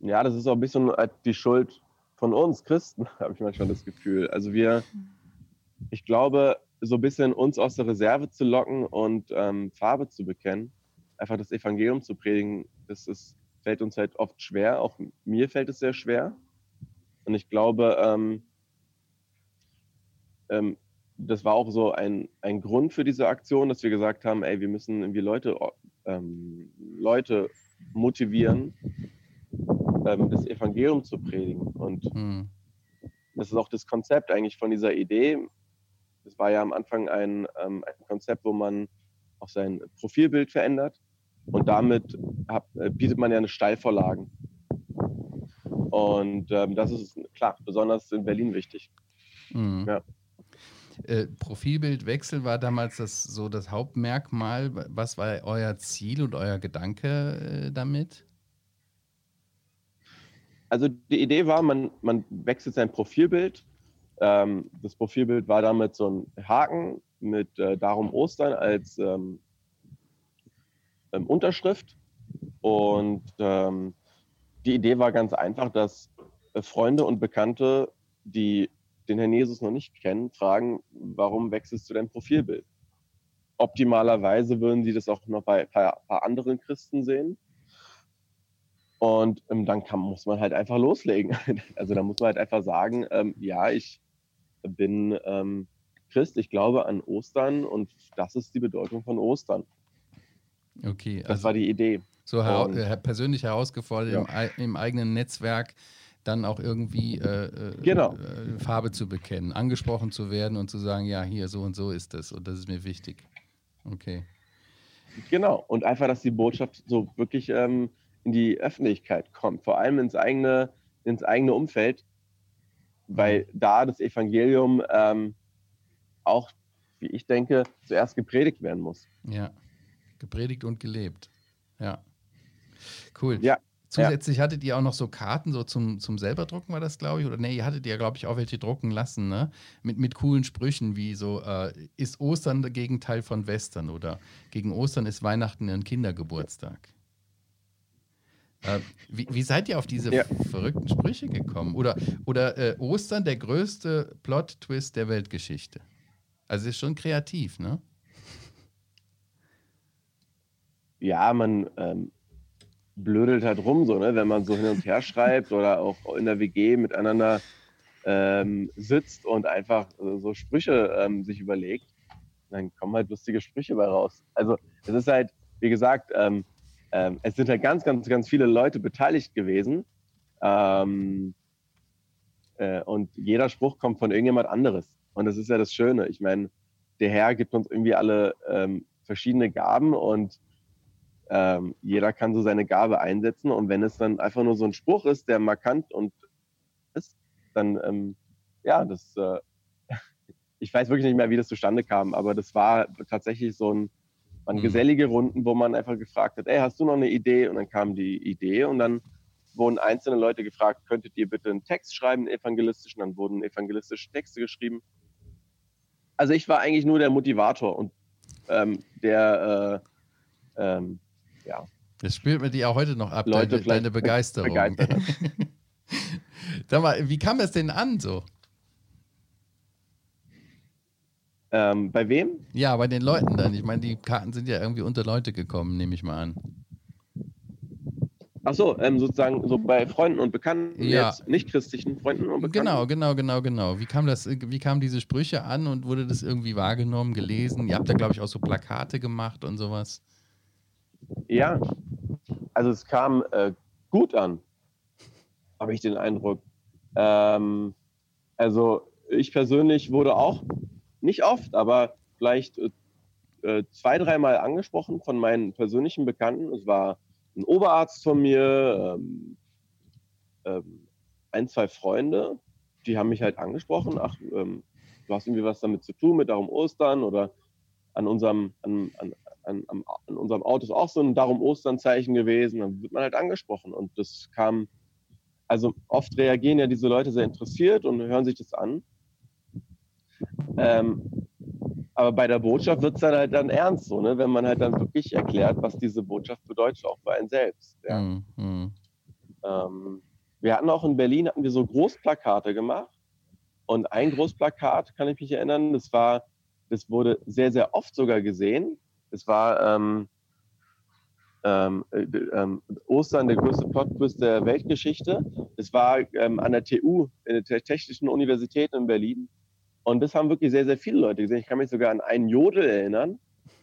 Ja, 0.00 0.22
das 0.22 0.34
ist 0.34 0.46
auch 0.46 0.54
ein 0.54 0.60
bisschen 0.60 0.90
die 1.24 1.34
Schuld 1.34 1.80
von 2.16 2.34
uns 2.34 2.64
Christen, 2.64 3.06
habe 3.20 3.34
ich 3.34 3.40
manchmal 3.40 3.68
das 3.68 3.84
Gefühl. 3.84 4.28
Also 4.30 4.52
wir, 4.52 4.82
ich 5.90 6.04
glaube, 6.04 6.58
so 6.82 6.96
ein 6.96 7.00
bisschen 7.00 7.32
uns 7.32 7.58
aus 7.58 7.76
der 7.76 7.86
Reserve 7.86 8.28
zu 8.28 8.44
locken 8.44 8.84
und 8.84 9.30
ähm, 9.34 9.70
Farbe 9.72 10.08
zu 10.08 10.24
bekennen, 10.24 10.72
einfach 11.16 11.36
das 11.36 11.52
Evangelium 11.52 12.02
zu 12.02 12.16
predigen, 12.16 12.68
das 12.88 13.06
ist, 13.06 13.36
fällt 13.62 13.80
uns 13.82 13.96
halt 13.96 14.16
oft 14.18 14.42
schwer. 14.42 14.82
Auch 14.82 14.98
mir 15.24 15.48
fällt 15.48 15.68
es 15.68 15.78
sehr 15.78 15.92
schwer. 15.92 16.36
Und 17.24 17.34
ich 17.34 17.48
glaube, 17.48 17.96
ähm, 18.04 18.42
ähm, 20.50 20.76
das 21.16 21.44
war 21.44 21.54
auch 21.54 21.70
so 21.70 21.92
ein, 21.92 22.28
ein 22.40 22.60
Grund 22.60 22.92
für 22.92 23.04
diese 23.04 23.28
Aktion, 23.28 23.68
dass 23.68 23.84
wir 23.84 23.90
gesagt 23.90 24.24
haben, 24.24 24.42
ey, 24.42 24.60
wir 24.60 24.68
müssen 24.68 25.02
irgendwie 25.02 25.20
Leute, 25.20 25.56
ähm, 26.04 26.72
Leute 26.96 27.48
motivieren, 27.92 28.74
ähm, 30.06 30.30
das 30.30 30.44
Evangelium 30.46 31.04
zu 31.04 31.18
predigen. 31.18 31.60
Und 31.60 32.12
mhm. 32.12 32.48
das 33.36 33.48
ist 33.48 33.54
auch 33.54 33.68
das 33.68 33.86
Konzept 33.86 34.32
eigentlich 34.32 34.58
von 34.58 34.72
dieser 34.72 34.92
Idee. 34.92 35.38
Das 36.24 36.38
war 36.38 36.50
ja 36.50 36.62
am 36.62 36.72
Anfang 36.72 37.08
ein, 37.08 37.46
ähm, 37.62 37.84
ein 37.86 38.06
Konzept, 38.08 38.44
wo 38.44 38.52
man 38.52 38.88
auch 39.38 39.48
sein 39.48 39.80
Profilbild 39.98 40.50
verändert 40.50 41.00
und 41.46 41.68
damit 41.68 42.16
hab, 42.48 42.74
äh, 42.76 42.90
bietet 42.90 43.18
man 43.18 43.30
ja 43.30 43.38
eine 43.38 43.48
Steilvorlagen. 43.48 44.30
Und 45.64 46.50
ähm, 46.50 46.74
das 46.74 46.90
ist 46.90 47.18
klar, 47.34 47.56
besonders 47.64 48.10
in 48.12 48.24
Berlin 48.24 48.54
wichtig. 48.54 48.90
Mhm. 49.50 49.84
Ja. 49.86 50.02
Äh, 51.04 51.26
Profilbildwechsel 51.26 52.44
war 52.44 52.58
damals 52.58 52.96
das 52.96 53.24
so 53.24 53.48
das 53.48 53.70
Hauptmerkmal. 53.70 54.70
Was 54.88 55.18
war 55.18 55.42
euer 55.44 55.76
Ziel 55.78 56.22
und 56.22 56.34
euer 56.34 56.58
Gedanke 56.58 57.66
äh, 57.66 57.72
damit? 57.72 58.26
Also 60.68 60.88
die 60.88 61.20
Idee 61.20 61.46
war, 61.46 61.60
man, 61.62 61.90
man 62.00 62.24
wechselt 62.30 62.74
sein 62.74 62.90
Profilbild 62.90 63.64
ähm, 64.22 64.70
das 64.80 64.94
Profilbild 64.94 65.48
war 65.48 65.62
damit 65.62 65.96
so 65.96 66.08
ein 66.08 66.32
Haken 66.48 67.02
mit 67.18 67.58
äh, 67.58 67.76
Darum 67.76 68.14
Ostern 68.14 68.52
als 68.52 68.96
ähm, 68.98 69.40
ähm, 71.12 71.26
Unterschrift. 71.26 71.96
Und 72.60 73.24
ähm, 73.40 73.94
die 74.64 74.74
Idee 74.74 74.98
war 74.98 75.10
ganz 75.10 75.32
einfach, 75.32 75.70
dass 75.70 76.08
äh, 76.54 76.62
Freunde 76.62 77.04
und 77.04 77.18
Bekannte, 77.18 77.92
die 78.22 78.70
den 79.08 79.18
Herrn 79.18 79.32
Jesus 79.32 79.60
noch 79.60 79.72
nicht 79.72 80.00
kennen, 80.00 80.30
fragen, 80.30 80.80
warum 80.92 81.50
wechselst 81.50 81.90
du 81.90 81.94
dein 81.94 82.08
Profilbild? 82.08 82.64
Optimalerweise 83.58 84.60
würden 84.60 84.84
sie 84.84 84.92
das 84.92 85.08
auch 85.08 85.26
noch 85.26 85.42
bei 85.42 85.62
ein 85.62 85.68
paar, 85.68 86.00
paar 86.06 86.22
anderen 86.22 86.60
Christen 86.60 87.02
sehen. 87.02 87.36
Und 89.00 89.42
ähm, 89.50 89.66
dann 89.66 89.82
kann, 89.82 89.98
muss 89.98 90.26
man 90.26 90.38
halt 90.38 90.52
einfach 90.52 90.78
loslegen. 90.78 91.36
Also 91.74 91.92
da 91.94 92.04
muss 92.04 92.18
man 92.20 92.28
halt 92.28 92.38
einfach 92.38 92.62
sagen, 92.62 93.04
ähm, 93.10 93.34
ja, 93.36 93.68
ich 93.68 94.00
bin 94.62 95.18
ähm, 95.24 95.66
Christ, 96.10 96.36
ich 96.36 96.50
glaube 96.50 96.86
an 96.86 97.00
Ostern 97.00 97.64
und 97.64 97.90
das 98.16 98.36
ist 98.36 98.54
die 98.54 98.60
Bedeutung 98.60 99.02
von 99.02 99.18
Ostern. 99.18 99.64
Okay. 100.84 101.18
Also 101.18 101.28
das 101.28 101.44
war 101.44 101.52
die 101.52 101.68
Idee. 101.68 102.00
So 102.24 102.44
hera 102.44 102.62
und, 102.62 102.76
äh, 102.76 102.96
persönlich 102.96 103.42
herausgefordert 103.42 104.12
ja. 104.12 104.42
im, 104.56 104.64
im, 104.64 104.76
eigenen 104.76 105.12
Netzwerk 105.12 105.74
dann 106.24 106.44
auch 106.44 106.60
irgendwie 106.60 107.18
äh, 107.18 107.46
äh, 107.46 107.82
genau. 107.82 108.14
äh, 108.14 108.58
Farbe 108.60 108.92
zu 108.92 109.08
bekennen, 109.08 109.52
angesprochen 109.52 110.12
zu 110.12 110.30
werden 110.30 110.56
und 110.56 110.70
zu 110.70 110.78
sagen, 110.78 111.06
ja, 111.06 111.22
hier 111.22 111.48
so 111.48 111.62
und 111.62 111.74
so 111.74 111.90
ist 111.90 112.14
es 112.14 112.30
und 112.30 112.46
das 112.46 112.58
ist 112.58 112.68
mir 112.68 112.84
wichtig. 112.84 113.24
Okay. 113.84 114.22
Genau. 115.30 115.64
Und 115.66 115.84
einfach, 115.84 116.06
dass 116.06 116.22
die 116.22 116.30
Botschaft 116.30 116.82
so 116.86 117.08
wirklich 117.16 117.48
ähm, 117.48 117.90
in 118.24 118.32
die 118.32 118.60
Öffentlichkeit 118.60 119.32
kommt, 119.32 119.64
vor 119.64 119.78
allem 119.78 119.98
ins 119.98 120.14
eigene, 120.14 120.70
ins 121.04 121.22
eigene 121.22 121.54
Umfeld, 121.54 122.04
weil 123.16 123.46
da 123.52 123.86
das 123.86 124.00
Evangelium 124.00 124.82
ähm, 124.90 125.34
auch, 126.24 126.50
wie 127.00 127.08
ich 127.08 127.26
denke, 127.26 127.64
zuerst 127.86 128.16
gepredigt 128.16 128.62
werden 128.62 128.80
muss. 128.80 129.06
Ja, 129.24 129.50
gepredigt 130.18 130.64
und 130.64 130.80
gelebt. 130.80 131.30
Ja. 131.78 132.02
Cool. 133.20 133.38
Ja. 133.42 133.58
Zusätzlich 133.88 134.38
ja. 134.38 134.44
hattet 134.44 134.64
ihr 134.64 134.78
auch 134.78 134.80
noch 134.80 134.94
so 134.94 135.06
Karten 135.06 135.52
so 135.52 135.64
zum, 135.64 136.00
zum 136.00 136.16
selber 136.16 136.46
war 136.68 136.80
das, 136.80 136.96
glaube 136.96 137.20
ich. 137.20 137.26
Oder 137.26 137.36
nee, 137.36 137.54
ihr 137.54 137.66
hattet 137.66 137.84
ja, 137.84 137.98
glaube 137.98 138.16
ich, 138.16 138.24
auch 138.26 138.38
welche 138.38 138.56
drucken 138.56 138.90
lassen, 138.90 139.28
ne? 139.28 139.50
Mit, 139.82 139.98
mit 139.98 140.14
coolen 140.14 140.44
Sprüchen 140.44 140.96
wie 140.96 141.14
so, 141.14 141.42
äh, 141.42 141.74
ist 141.98 142.18
Ostern 142.18 142.62
der 142.62 142.70
Gegenteil 142.70 143.20
von 143.20 143.46
Western 143.46 143.90
oder 143.90 144.18
gegen 144.50 144.72
Ostern 144.72 145.04
ist 145.04 145.22
Weihnachten 145.22 145.68
ein 145.68 145.84
Kindergeburtstag. 145.84 146.88
Äh, 148.62 148.78
wie, 149.08 149.26
wie, 149.30 149.42
seid 149.42 149.68
ihr 149.68 149.78
auf 149.78 149.86
diese 149.86 150.14
ja. 150.14 150.24
verrückten 150.50 150.88
Sprüche 150.88 151.28
gekommen? 151.28 151.74
Oder, 151.74 151.96
oder 152.24 152.56
äh, 152.56 152.76
Ostern 152.78 153.24
der 153.24 153.36
größte 153.36 154.16
Plot-Twist 154.22 154.96
der 154.96 155.08
Weltgeschichte? 155.08 155.80
Also 156.48 156.68
ist 156.68 156.78
schon 156.78 156.94
kreativ, 156.94 157.58
ne? 157.58 157.80
Ja, 161.00 161.32
man 161.32 161.68
ähm, 161.76 162.12
blödelt 162.94 163.42
halt 163.42 163.58
rum, 163.58 163.86
so, 163.86 163.98
ne? 163.98 164.14
wenn 164.14 164.28
man 164.28 164.44
so 164.44 164.54
hin 164.54 164.66
und 164.66 164.84
her 164.84 165.02
schreibt 165.02 165.50
oder 165.50 165.80
auch 165.80 165.96
in 166.16 166.26
der 166.26 166.38
WG 166.38 166.76
miteinander 166.76 167.40
ähm, 168.04 168.70
sitzt 168.76 169.26
und 169.26 169.46
einfach 169.46 169.88
äh, 169.98 170.18
so 170.18 170.34
Sprüche 170.34 170.94
ähm, 170.98 171.24
sich 171.24 171.40
überlegt, 171.40 171.86
dann 172.50 172.74
kommen 172.76 172.94
halt 172.94 173.10
lustige 173.10 173.40
Sprüche 173.40 173.74
bei 173.74 173.86
raus. 173.86 174.22
Also 174.34 174.56
es 174.82 174.94
ist 174.94 175.08
halt, 175.08 175.30
wie 175.60 175.70
gesagt, 175.70 176.10
ähm, 176.14 176.44
ähm, 176.92 177.18
es 177.22 177.34
sind 177.34 177.48
halt 177.48 177.62
ganz, 177.62 177.84
ganz, 177.84 178.08
ganz 178.08 178.28
viele 178.28 178.46
Leute 178.46 178.78
beteiligt 178.78 179.34
gewesen. 179.34 179.84
Ähm, 180.42 181.34
äh, 182.58 182.82
und 182.82 183.10
jeder 183.16 183.48
Spruch 183.48 183.78
kommt 183.78 183.98
von 183.98 184.10
irgendjemand 184.10 184.48
anderes. 184.48 184.86
Und 185.14 185.24
das 185.24 185.36
ist 185.36 185.48
ja 185.48 185.58
das 185.58 185.72
Schöne. 185.72 186.08
Ich 186.08 186.20
meine, 186.20 186.50
der 187.00 187.10
Herr 187.10 187.34
gibt 187.34 187.54
uns 187.54 187.66
irgendwie 187.70 187.94
alle 187.94 188.34
ähm, 188.48 188.84
verschiedene 189.04 189.50
Gaben 189.50 189.94
und 189.94 190.38
ähm, 191.30 191.74
jeder 191.82 192.12
kann 192.12 192.34
so 192.34 192.42
seine 192.42 192.66
Gabe 192.66 193.00
einsetzen. 193.00 193.50
Und 193.50 193.68
wenn 193.68 193.82
es 193.82 193.96
dann 193.96 194.20
einfach 194.20 194.42
nur 194.42 194.56
so 194.56 194.64
ein 194.64 194.74
Spruch 194.74 195.06
ist, 195.06 195.28
der 195.28 195.38
markant 195.38 195.92
und 195.92 196.12
ist, 196.94 197.16
dann 197.54 197.80
ähm, 197.84 198.16
ja, 198.62 198.84
das. 198.84 199.16
Äh, 199.16 199.38
ich 200.58 200.72
weiß 200.72 200.88
wirklich 200.90 201.06
nicht 201.06 201.16
mehr, 201.16 201.30
wie 201.30 201.36
das 201.36 201.48
zustande 201.48 201.84
kam, 201.84 202.14
aber 202.14 202.34
das 202.34 202.54
war 202.54 202.86
tatsächlich 203.08 203.56
so 203.56 203.72
ein 203.72 203.90
waren 204.44 204.56
mhm. 204.56 204.62
gesellige 204.62 205.06
Runden, 205.06 205.44
wo 205.44 205.54
man 205.54 205.74
einfach 205.74 205.98
gefragt 205.98 206.36
hat, 206.38 206.46
ey, 206.46 206.58
hast 206.58 206.80
du 206.80 206.84
noch 206.84 206.94
eine 206.94 207.08
Idee? 207.08 207.48
Und 207.48 207.56
dann 207.56 207.68
kam 207.68 207.94
die 207.94 208.16
Idee 208.16 208.64
und 208.64 208.78
dann 208.78 209.00
wurden 209.54 209.78
einzelne 209.78 210.16
Leute 210.16 210.44
gefragt, 210.44 210.86
könntet 210.86 211.12
ihr 211.16 211.28
bitte 211.28 211.50
einen 211.50 211.64
Text 211.64 211.94
schreiben, 211.94 212.26
einen 212.26 212.38
evangelistischen? 212.38 213.00
Dann 213.00 213.16
wurden 213.16 213.42
evangelistische 213.42 214.10
Texte 214.10 214.40
geschrieben. 214.40 214.82
Also 216.16 216.32
ich 216.32 216.48
war 216.48 216.60
eigentlich 216.60 216.84
nur 216.84 216.98
der 216.98 217.10
Motivator 217.10 217.78
und 217.78 217.92
ähm, 218.48 218.82
der, 219.02 219.82
äh, 220.56 220.62
ähm, 220.62 220.98
ja. 221.44 221.66
Das 221.98 222.16
spürt 222.16 222.40
man 222.40 222.50
dir 222.50 222.68
auch 222.68 222.74
heute 222.74 222.96
noch 222.96 223.12
ab, 223.12 223.26
Leute 223.26 223.60
deine, 223.60 223.64
deine 223.64 223.90
Begeisterung. 223.90 224.56
Sag 226.68 226.82
mal, 226.82 227.08
wie 227.08 227.18
kam 227.18 227.38
das 227.38 227.52
denn 227.52 227.70
an 227.70 228.00
so? 228.00 228.24
Ähm, 231.52 231.92
bei 231.92 232.08
wem? 232.08 232.40
Ja, 232.54 232.76
bei 232.76 232.88
den 232.88 233.02
Leuten 233.02 233.36
dann. 233.36 233.52
Ich 233.54 233.62
meine, 233.62 233.82
die 233.82 233.96
Karten 233.96 234.32
sind 234.32 234.48
ja 234.48 234.60
irgendwie 234.60 234.82
unter 234.82 235.04
Leute 235.04 235.32
gekommen, 235.32 235.76
nehme 235.76 235.94
ich 235.94 236.02
mal 236.02 236.18
an. 236.22 236.36
Ach 238.44 238.54
so, 238.54 238.76
ähm, 238.80 238.98
sozusagen 238.98 239.46
so 239.46 239.56
bei 239.56 239.86
Freunden 239.86 240.18
und 240.18 240.32
Bekannten, 240.32 240.82
Ja. 240.82 241.10
jetzt 241.10 241.28
nicht 241.28 241.48
christlichen 241.48 241.96
Freunden 241.98 242.26
und 242.28 242.40
Bekannten. 242.40 242.66
Genau, 242.66 242.86
genau, 242.86 243.14
genau, 243.14 243.40
genau. 243.40 243.78
Wie 243.78 243.86
kam 243.86 244.06
das, 244.06 244.28
wie 244.28 244.58
kamen 244.58 244.80
diese 244.80 245.00
Sprüche 245.00 245.44
an 245.44 245.68
und 245.68 245.84
wurde 245.84 246.06
das 246.06 246.22
irgendwie 246.22 246.56
wahrgenommen, 246.56 247.14
gelesen? 247.14 247.68
Ihr 247.68 247.76
habt 247.76 247.88
da, 247.88 247.94
glaube 247.94 248.12
ich, 248.12 248.20
auch 248.20 248.26
so 248.26 248.40
Plakate 248.40 248.98
gemacht 248.98 249.44
und 249.44 249.58
sowas. 249.58 250.02
Ja, 251.28 251.60
also 252.54 252.70
es 252.70 252.84
kam 252.84 253.22
äh, 253.30 253.52
gut 253.90 254.14
an, 254.14 254.40
habe 255.60 255.72
ich 255.72 255.80
den 255.80 255.96
Eindruck. 255.96 256.42
Ähm, 256.96 257.74
also 258.36 258.88
ich 259.08 259.30
persönlich 259.32 259.92
wurde 259.92 260.16
auch 260.16 260.42
nicht 261.02 261.24
oft, 261.24 261.54
aber 261.54 261.94
vielleicht 262.16 262.58
äh, 262.58 262.70
äh, 263.42 263.64
zwei, 263.70 263.98
dreimal 263.98 264.38
angesprochen 264.38 265.00
von 265.00 265.18
meinen 265.18 265.52
persönlichen 265.52 266.04
Bekannten. 266.04 266.52
Es 266.52 266.66
war 266.66 266.98
ein 267.36 267.44
Oberarzt 267.44 268.04
von 268.04 268.20
mir, 268.20 268.96
ähm, 268.98 269.36
ähm, 270.44 270.86
ein, 271.32 271.48
zwei 271.48 271.68
Freunde, 271.68 272.38
die 272.86 272.98
haben 272.98 273.08
mich 273.08 273.22
halt 273.22 273.38
angesprochen. 273.38 273.98
Ach, 273.98 274.14
ähm, 274.20 274.62
du 275.06 275.14
hast 275.14 275.26
irgendwie 275.26 275.44
was 275.44 275.60
damit 275.60 275.84
zu 275.84 275.92
tun 275.92 276.16
mit 276.16 276.28
darum 276.28 276.48
Ostern 276.48 277.02
oder 277.02 277.32
an 277.94 278.06
unserem, 278.06 278.54
an, 278.62 278.90
an, 278.98 279.14
an, 279.44 279.64
an, 279.68 279.84
an 280.06 280.16
unserem 280.16 280.42
Auto 280.42 280.64
ist 280.64 280.70
auch 280.70 280.88
so 280.88 281.00
ein 281.00 281.14
Darum 281.14 281.42
Ostern-Zeichen 281.42 282.14
gewesen. 282.14 282.60
Dann 282.60 282.82
wird 282.82 282.92
man 282.92 283.02
halt 283.02 283.14
angesprochen. 283.14 283.72
Und 283.72 283.96
das 283.98 284.28
kam, 284.34 284.68
also 285.48 285.74
oft 285.88 286.16
reagieren 286.16 286.58
ja 286.58 286.66
diese 286.66 286.88
Leute 286.88 287.10
sehr 287.10 287.24
interessiert 287.24 287.84
und 287.84 288.00
hören 288.00 288.24
sich 288.24 288.36
das 288.36 288.54
an. 288.54 288.82
Ähm, 290.56 291.26
aber 291.94 292.12
bei 292.12 292.26
der 292.26 292.38
Botschaft 292.38 292.82
wird 292.82 292.94
es 292.94 293.00
dann 293.00 293.14
halt 293.14 293.34
dann 293.34 293.50
ernst, 293.50 293.84
so, 293.84 294.00
ne? 294.00 294.16
wenn 294.16 294.30
man 294.30 294.46
halt 294.46 294.60
dann 294.60 294.78
wirklich 294.78 295.12
erklärt, 295.12 295.60
was 295.60 295.76
diese 295.76 296.02
Botschaft 296.02 296.46
bedeutet, 296.46 296.84
auch 296.84 296.98
für 297.02 297.12
einen 297.12 297.28
selbst. 297.28 297.78
Ja. 297.86 297.98
Hm, 297.98 298.24
hm. 298.36 298.72
Ähm, 299.44 300.02
wir 300.40 300.56
hatten 300.56 300.70
auch 300.70 300.84
in 300.84 300.96
Berlin 300.96 301.28
hatten 301.28 301.42
wir 301.42 301.50
so 301.50 301.64
Großplakate 301.66 302.54
gemacht. 302.54 302.88
Und 303.66 303.92
ein 303.92 304.10
Großplakat, 304.10 304.94
kann 304.96 305.08
ich 305.08 305.20
mich 305.20 305.32
erinnern, 305.32 305.72
das 305.72 305.92
war, 305.92 306.24
das 306.68 306.90
wurde 306.90 307.18
sehr, 307.26 307.52
sehr 307.52 307.74
oft 307.74 307.94
sogar 307.94 308.20
gesehen. 308.20 308.78
Es 309.10 309.26
war 309.26 309.76
ähm, 309.76 310.08
ähm, 311.44 311.84
äh, 311.90 312.02
ähm, 312.34 312.62
Ostern, 312.86 313.28
der 313.28 313.36
größte 313.36 313.66
Plot-Twist 313.68 314.20
der 314.20 314.44
Weltgeschichte. 314.44 315.24
Es 315.56 315.72
war 315.72 316.00
ähm, 316.14 316.40
an 316.40 316.52
der 316.52 316.64
TU, 316.64 317.08
in 317.24 317.44
der 317.44 317.62
Technischen 317.62 318.08
Universität 318.08 318.72
in 318.74 318.86
Berlin. 318.86 319.28
Und 319.84 320.00
das 320.00 320.14
haben 320.14 320.28
wirklich 320.28 320.50
sehr, 320.50 320.64
sehr 320.64 320.78
viele 320.78 321.00
Leute 321.00 321.22
gesehen. 321.22 321.38
Ich 321.38 321.46
kann 321.46 321.58
mich 321.58 321.70
sogar 321.70 321.90
an 321.90 322.00
einen 322.00 322.28
Jodel 322.28 322.64
erinnern. 322.64 323.18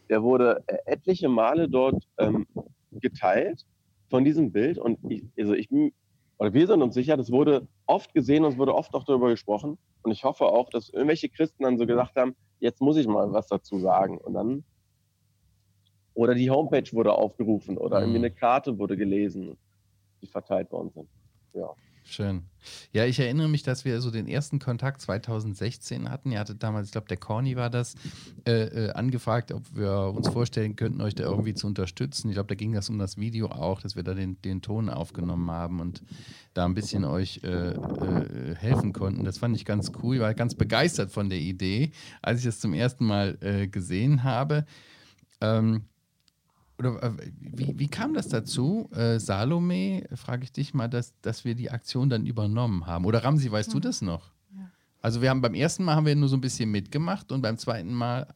Der 0.08 0.22
wurde 0.22 0.62
äh, 0.66 0.76
etliche 0.86 1.28
Male 1.28 1.68
dort 1.68 2.04
ähm, 2.18 2.46
geteilt 2.92 3.64
von 4.08 4.24
diesem 4.24 4.52
Bild. 4.52 4.78
Und 4.78 4.98
ich, 5.10 5.24
also 5.38 5.54
ich 5.54 5.68
oder 6.38 6.54
wir 6.54 6.66
sind 6.66 6.80
uns 6.82 6.94
sicher, 6.94 7.16
das 7.18 7.30
wurde 7.30 7.68
oft 7.86 8.14
gesehen 8.14 8.44
und 8.44 8.52
es 8.52 8.58
wurde 8.58 8.74
oft 8.74 8.94
auch 8.94 9.04
darüber 9.04 9.28
gesprochen. 9.28 9.78
Und 10.02 10.10
ich 10.10 10.24
hoffe 10.24 10.46
auch, 10.46 10.70
dass 10.70 10.88
irgendwelche 10.88 11.28
Christen 11.28 11.64
dann 11.64 11.78
so 11.78 11.86
gesagt 11.86 12.16
haben, 12.16 12.34
jetzt 12.60 12.80
muss 12.80 12.96
ich 12.96 13.06
mal 13.06 13.30
was 13.32 13.46
dazu 13.48 13.78
sagen. 13.78 14.16
Und 14.18 14.32
dann, 14.34 14.64
oder 16.14 16.34
die 16.34 16.50
Homepage 16.50 16.90
wurde 16.92 17.12
aufgerufen 17.12 17.76
oder 17.78 17.98
Mhm. 17.98 18.02
irgendwie 18.04 18.18
eine 18.18 18.30
Karte 18.30 18.78
wurde 18.78 18.96
gelesen, 18.96 19.56
die 20.22 20.26
verteilt 20.26 20.70
worden 20.72 20.90
sind. 20.90 21.08
Ja. 21.52 21.74
Schön. 22.10 22.42
Ja, 22.92 23.06
ich 23.06 23.20
erinnere 23.20 23.48
mich, 23.48 23.62
dass 23.62 23.84
wir 23.84 24.00
so 24.00 24.10
den 24.10 24.26
ersten 24.26 24.58
Kontakt 24.58 25.00
2016 25.00 26.10
hatten. 26.10 26.32
Ihr 26.32 26.40
hattet 26.40 26.60
damals, 26.60 26.86
ich 26.86 26.92
glaube, 26.92 27.06
der 27.06 27.18
Corny 27.18 27.54
war 27.54 27.70
das, 27.70 27.94
äh, 28.48 28.86
äh, 28.86 28.90
angefragt, 28.90 29.52
ob 29.52 29.62
wir 29.76 30.12
uns 30.12 30.28
vorstellen 30.28 30.74
könnten, 30.74 31.02
euch 31.02 31.14
da 31.14 31.22
irgendwie 31.22 31.54
zu 31.54 31.68
unterstützen. 31.68 32.28
Ich 32.28 32.34
glaube, 32.34 32.48
da 32.48 32.56
ging 32.56 32.72
das 32.72 32.90
um 32.90 32.98
das 32.98 33.16
Video 33.16 33.46
auch, 33.46 33.80
dass 33.80 33.94
wir 33.94 34.02
da 34.02 34.14
den, 34.14 34.42
den 34.42 34.60
Ton 34.60 34.90
aufgenommen 34.90 35.52
haben 35.52 35.78
und 35.78 36.02
da 36.52 36.64
ein 36.64 36.74
bisschen 36.74 37.04
euch 37.04 37.42
äh, 37.44 37.74
äh, 37.74 38.56
helfen 38.56 38.92
konnten. 38.92 39.24
Das 39.24 39.38
fand 39.38 39.54
ich 39.54 39.64
ganz 39.64 39.92
cool. 40.02 40.16
Ich 40.16 40.20
war 40.20 40.34
ganz 40.34 40.56
begeistert 40.56 41.12
von 41.12 41.30
der 41.30 41.38
Idee, 41.38 41.92
als 42.22 42.40
ich 42.40 42.46
das 42.46 42.58
zum 42.58 42.74
ersten 42.74 43.06
Mal 43.06 43.38
äh, 43.40 43.68
gesehen 43.68 44.24
habe. 44.24 44.66
Ähm, 45.40 45.84
oder 46.80 47.02
äh, 47.02 47.12
wie, 47.38 47.78
wie 47.78 47.88
kam 47.88 48.14
das 48.14 48.28
dazu, 48.28 48.88
äh, 48.92 49.18
Salome, 49.18 50.08
frage 50.14 50.44
ich 50.44 50.52
dich 50.52 50.72
mal, 50.72 50.88
dass, 50.88 51.18
dass 51.20 51.44
wir 51.44 51.54
die 51.54 51.70
Aktion 51.70 52.08
dann 52.08 52.26
übernommen 52.26 52.86
haben? 52.86 53.04
Oder 53.04 53.22
Ramsi, 53.22 53.52
weißt 53.52 53.72
du 53.72 53.80
das 53.80 54.00
noch? 54.00 54.32
Ja. 54.56 54.70
Also 55.02 55.20
wir 55.20 55.28
haben 55.28 55.42
beim 55.42 55.54
ersten 55.54 55.84
Mal 55.84 55.94
haben 55.94 56.06
wir 56.06 56.16
nur 56.16 56.28
so 56.28 56.36
ein 56.36 56.40
bisschen 56.40 56.70
mitgemacht 56.70 57.30
und 57.32 57.42
beim 57.42 57.58
zweiten 57.58 57.92
Mal 57.92 58.26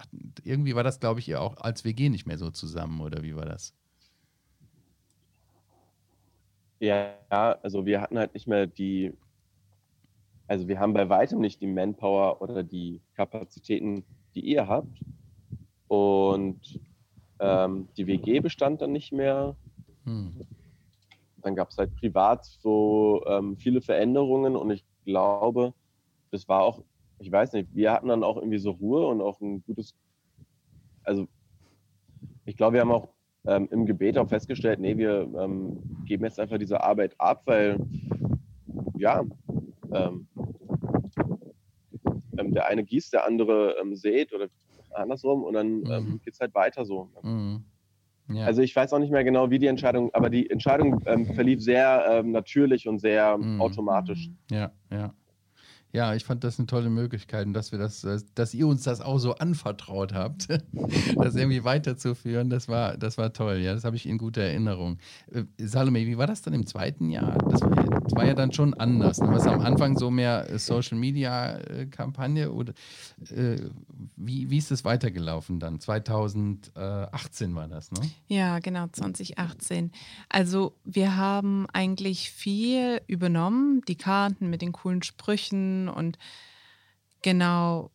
irgendwie 0.45 0.75
war 0.75 0.85
das, 0.85 1.01
glaube 1.01 1.21
ich, 1.21 1.35
auch 1.35 1.57
als 1.57 1.85
WG 1.85 2.11
nicht 2.11 2.27
mehr 2.27 2.39
so 2.39 2.51
zusammen 2.51 3.01
oder 3.01 3.23
wie 3.23 3.35
war 3.35 3.47
das? 3.47 3.75
Ja, 6.81 7.15
also 7.63 7.87
wir 7.87 8.03
hatten 8.03 8.19
halt 8.19 8.35
nicht 8.35 8.47
mehr 8.47 8.67
die, 8.67 9.15
also 10.49 10.69
wir 10.69 10.79
haben 10.79 10.93
bei 10.93 11.09
weitem 11.09 11.41
nicht 11.41 11.63
die 11.63 11.67
Manpower 11.67 12.43
oder 12.43 12.63
die 12.63 13.01
Kapazitäten, 13.15 14.05
die 14.35 14.41
ihr 14.41 14.69
habt. 14.69 15.01
Und 15.89 16.79
ähm, 17.45 17.89
die 17.97 18.07
WG 18.07 18.41
bestand 18.41 18.81
dann 18.81 18.93
nicht 18.93 19.13
mehr. 19.13 19.55
Hm. 20.05 20.33
Dann 21.43 21.55
gab 21.55 21.71
es 21.71 21.79
halt 21.79 21.95
privat 21.97 22.45
so 22.45 23.23
ähm, 23.27 23.57
viele 23.59 23.83
Veränderungen 23.83 24.57
und 24.57 24.71
ich 24.71 24.85
glaube, 25.05 25.75
das 26.31 26.49
war 26.49 26.63
auch, 26.63 26.83
ich 27.19 27.31
weiß 27.31 27.53
nicht, 27.53 27.69
wir 27.75 27.93
hatten 27.93 28.09
dann 28.09 28.25
auch 28.25 28.37
irgendwie 28.37 28.59
so 28.59 28.71
Ruhe 28.71 29.07
und 29.07 29.21
auch 29.21 29.41
ein 29.41 29.63
gutes, 29.65 29.95
also 31.03 31.29
ich 32.47 32.57
glaube, 32.57 32.75
wir 32.75 32.81
haben 32.81 32.93
auch 32.93 33.09
ähm, 33.47 33.69
im 33.71 33.85
Gebet 33.85 34.17
auch 34.17 34.29
festgestellt, 34.29 34.81
nee, 34.81 34.97
wir 34.97 35.29
ähm, 35.39 35.79
geben 36.07 36.25
jetzt 36.25 36.41
einfach 36.41 36.59
diese 36.59 36.83
Arbeit 36.83 37.15
ab, 37.19 37.43
weil 37.45 37.79
ja, 38.97 39.23
ähm, 39.93 40.27
ähm, 42.39 42.55
der 42.55 42.67
eine 42.67 42.85
gießt, 42.85 43.13
der 43.13 43.27
andere 43.27 43.77
sät 43.93 44.33
oder 44.33 44.49
andersrum 44.95 45.43
und 45.45 45.53
dann 45.55 45.81
Mhm. 45.81 45.91
ähm, 45.91 46.21
geht 46.25 46.35
es 46.35 46.41
halt 46.41 46.55
weiter 46.55 46.85
so. 46.85 47.11
Hm. 47.23 47.65
Ja. 48.29 48.47
Also 48.47 48.63
ich 48.63 48.75
weiß 48.75 48.93
auch 48.95 48.99
nicht 48.99 49.13
mehr 49.13 49.23
genau, 49.25 49.51
wie 49.51 49.59
die 49.59 49.67
Entscheidung, 49.67 50.11
aber 50.15 50.31
die 50.31 50.49
Entscheidung 50.49 51.03
ähm, 51.07 51.27
verlief 51.27 51.63
sehr 51.63 52.05
ähm, 52.09 52.33
natürlich 52.33 52.89
und 52.89 52.99
sehr 52.99 53.37
Mhm. 53.37 53.61
automatisch. 53.61 54.31
Ja, 54.51 54.73
ja. 54.91 55.13
Ja, 55.95 56.15
ich 56.15 56.25
fand 56.25 56.43
das 56.45 56.59
eine 56.59 56.67
tolle 56.67 56.91
Möglichkeit 56.91 57.47
dass 57.55 57.71
wir 57.73 57.79
das, 57.79 58.03
äh, 58.05 58.19
dass 58.35 58.53
ihr 58.53 58.67
uns 58.67 58.83
das 58.83 59.01
auch 59.01 59.19
so 59.19 59.37
anvertraut 59.37 60.13
habt, 60.13 60.49
das 61.17 61.37
irgendwie 61.37 61.63
weiterzuführen, 61.65 62.51
das 62.51 62.69
war, 62.69 62.97
das 62.99 63.17
war 63.17 63.33
toll, 63.33 63.59
ja, 63.59 63.73
das 63.75 63.85
habe 63.85 63.95
ich 63.97 64.07
in 64.07 64.19
guter 64.19 64.43
Erinnerung. 64.43 64.99
Äh, 65.33 65.45
Salome, 65.59 66.01
wie 66.07 66.19
war 66.19 66.27
das 66.27 66.43
dann 66.43 66.53
im 66.53 66.67
zweiten 66.67 67.11
Jahr? 67.11 67.39
Das 67.49 67.61
war, 67.63 67.77
ja- 67.77 68.01
das 68.01 68.13
war 68.17 68.27
ja 68.27 68.35
dann 68.35 68.53
schon 68.53 68.75
anders. 68.75 69.21
Ne? 69.21 69.29
Was 69.29 69.47
am 69.47 69.61
Anfang 69.61 69.97
so 69.97 70.11
mehr 70.11 70.51
äh, 70.51 70.59
Social 70.59 70.99
Media 70.99 71.59
Kampagne 71.91 72.51
oder 72.53 72.73
äh, 73.31 73.57
wie, 74.17 74.51
wie 74.51 74.59
ist 74.59 74.71
es 74.73 74.85
weitergelaufen 74.85 75.61
dann? 75.61 75.79
2018 75.81 77.55
war 77.55 77.69
das, 77.69 77.91
ne? 77.93 78.01
Ja, 78.27 78.59
genau, 78.59 78.87
2018. 78.91 79.93
Also 80.29 80.75
wir 80.85 81.17
haben 81.17 81.67
eigentlich 81.73 82.31
viel 82.31 83.01
übernommen, 83.07 83.83
die 83.89 83.97
Karten 83.97 84.51
mit 84.51 84.63
den 84.63 84.73
coolen 84.73 85.03
Sprüchen 85.03 85.84
und 85.89 86.19
genau, 87.23 87.91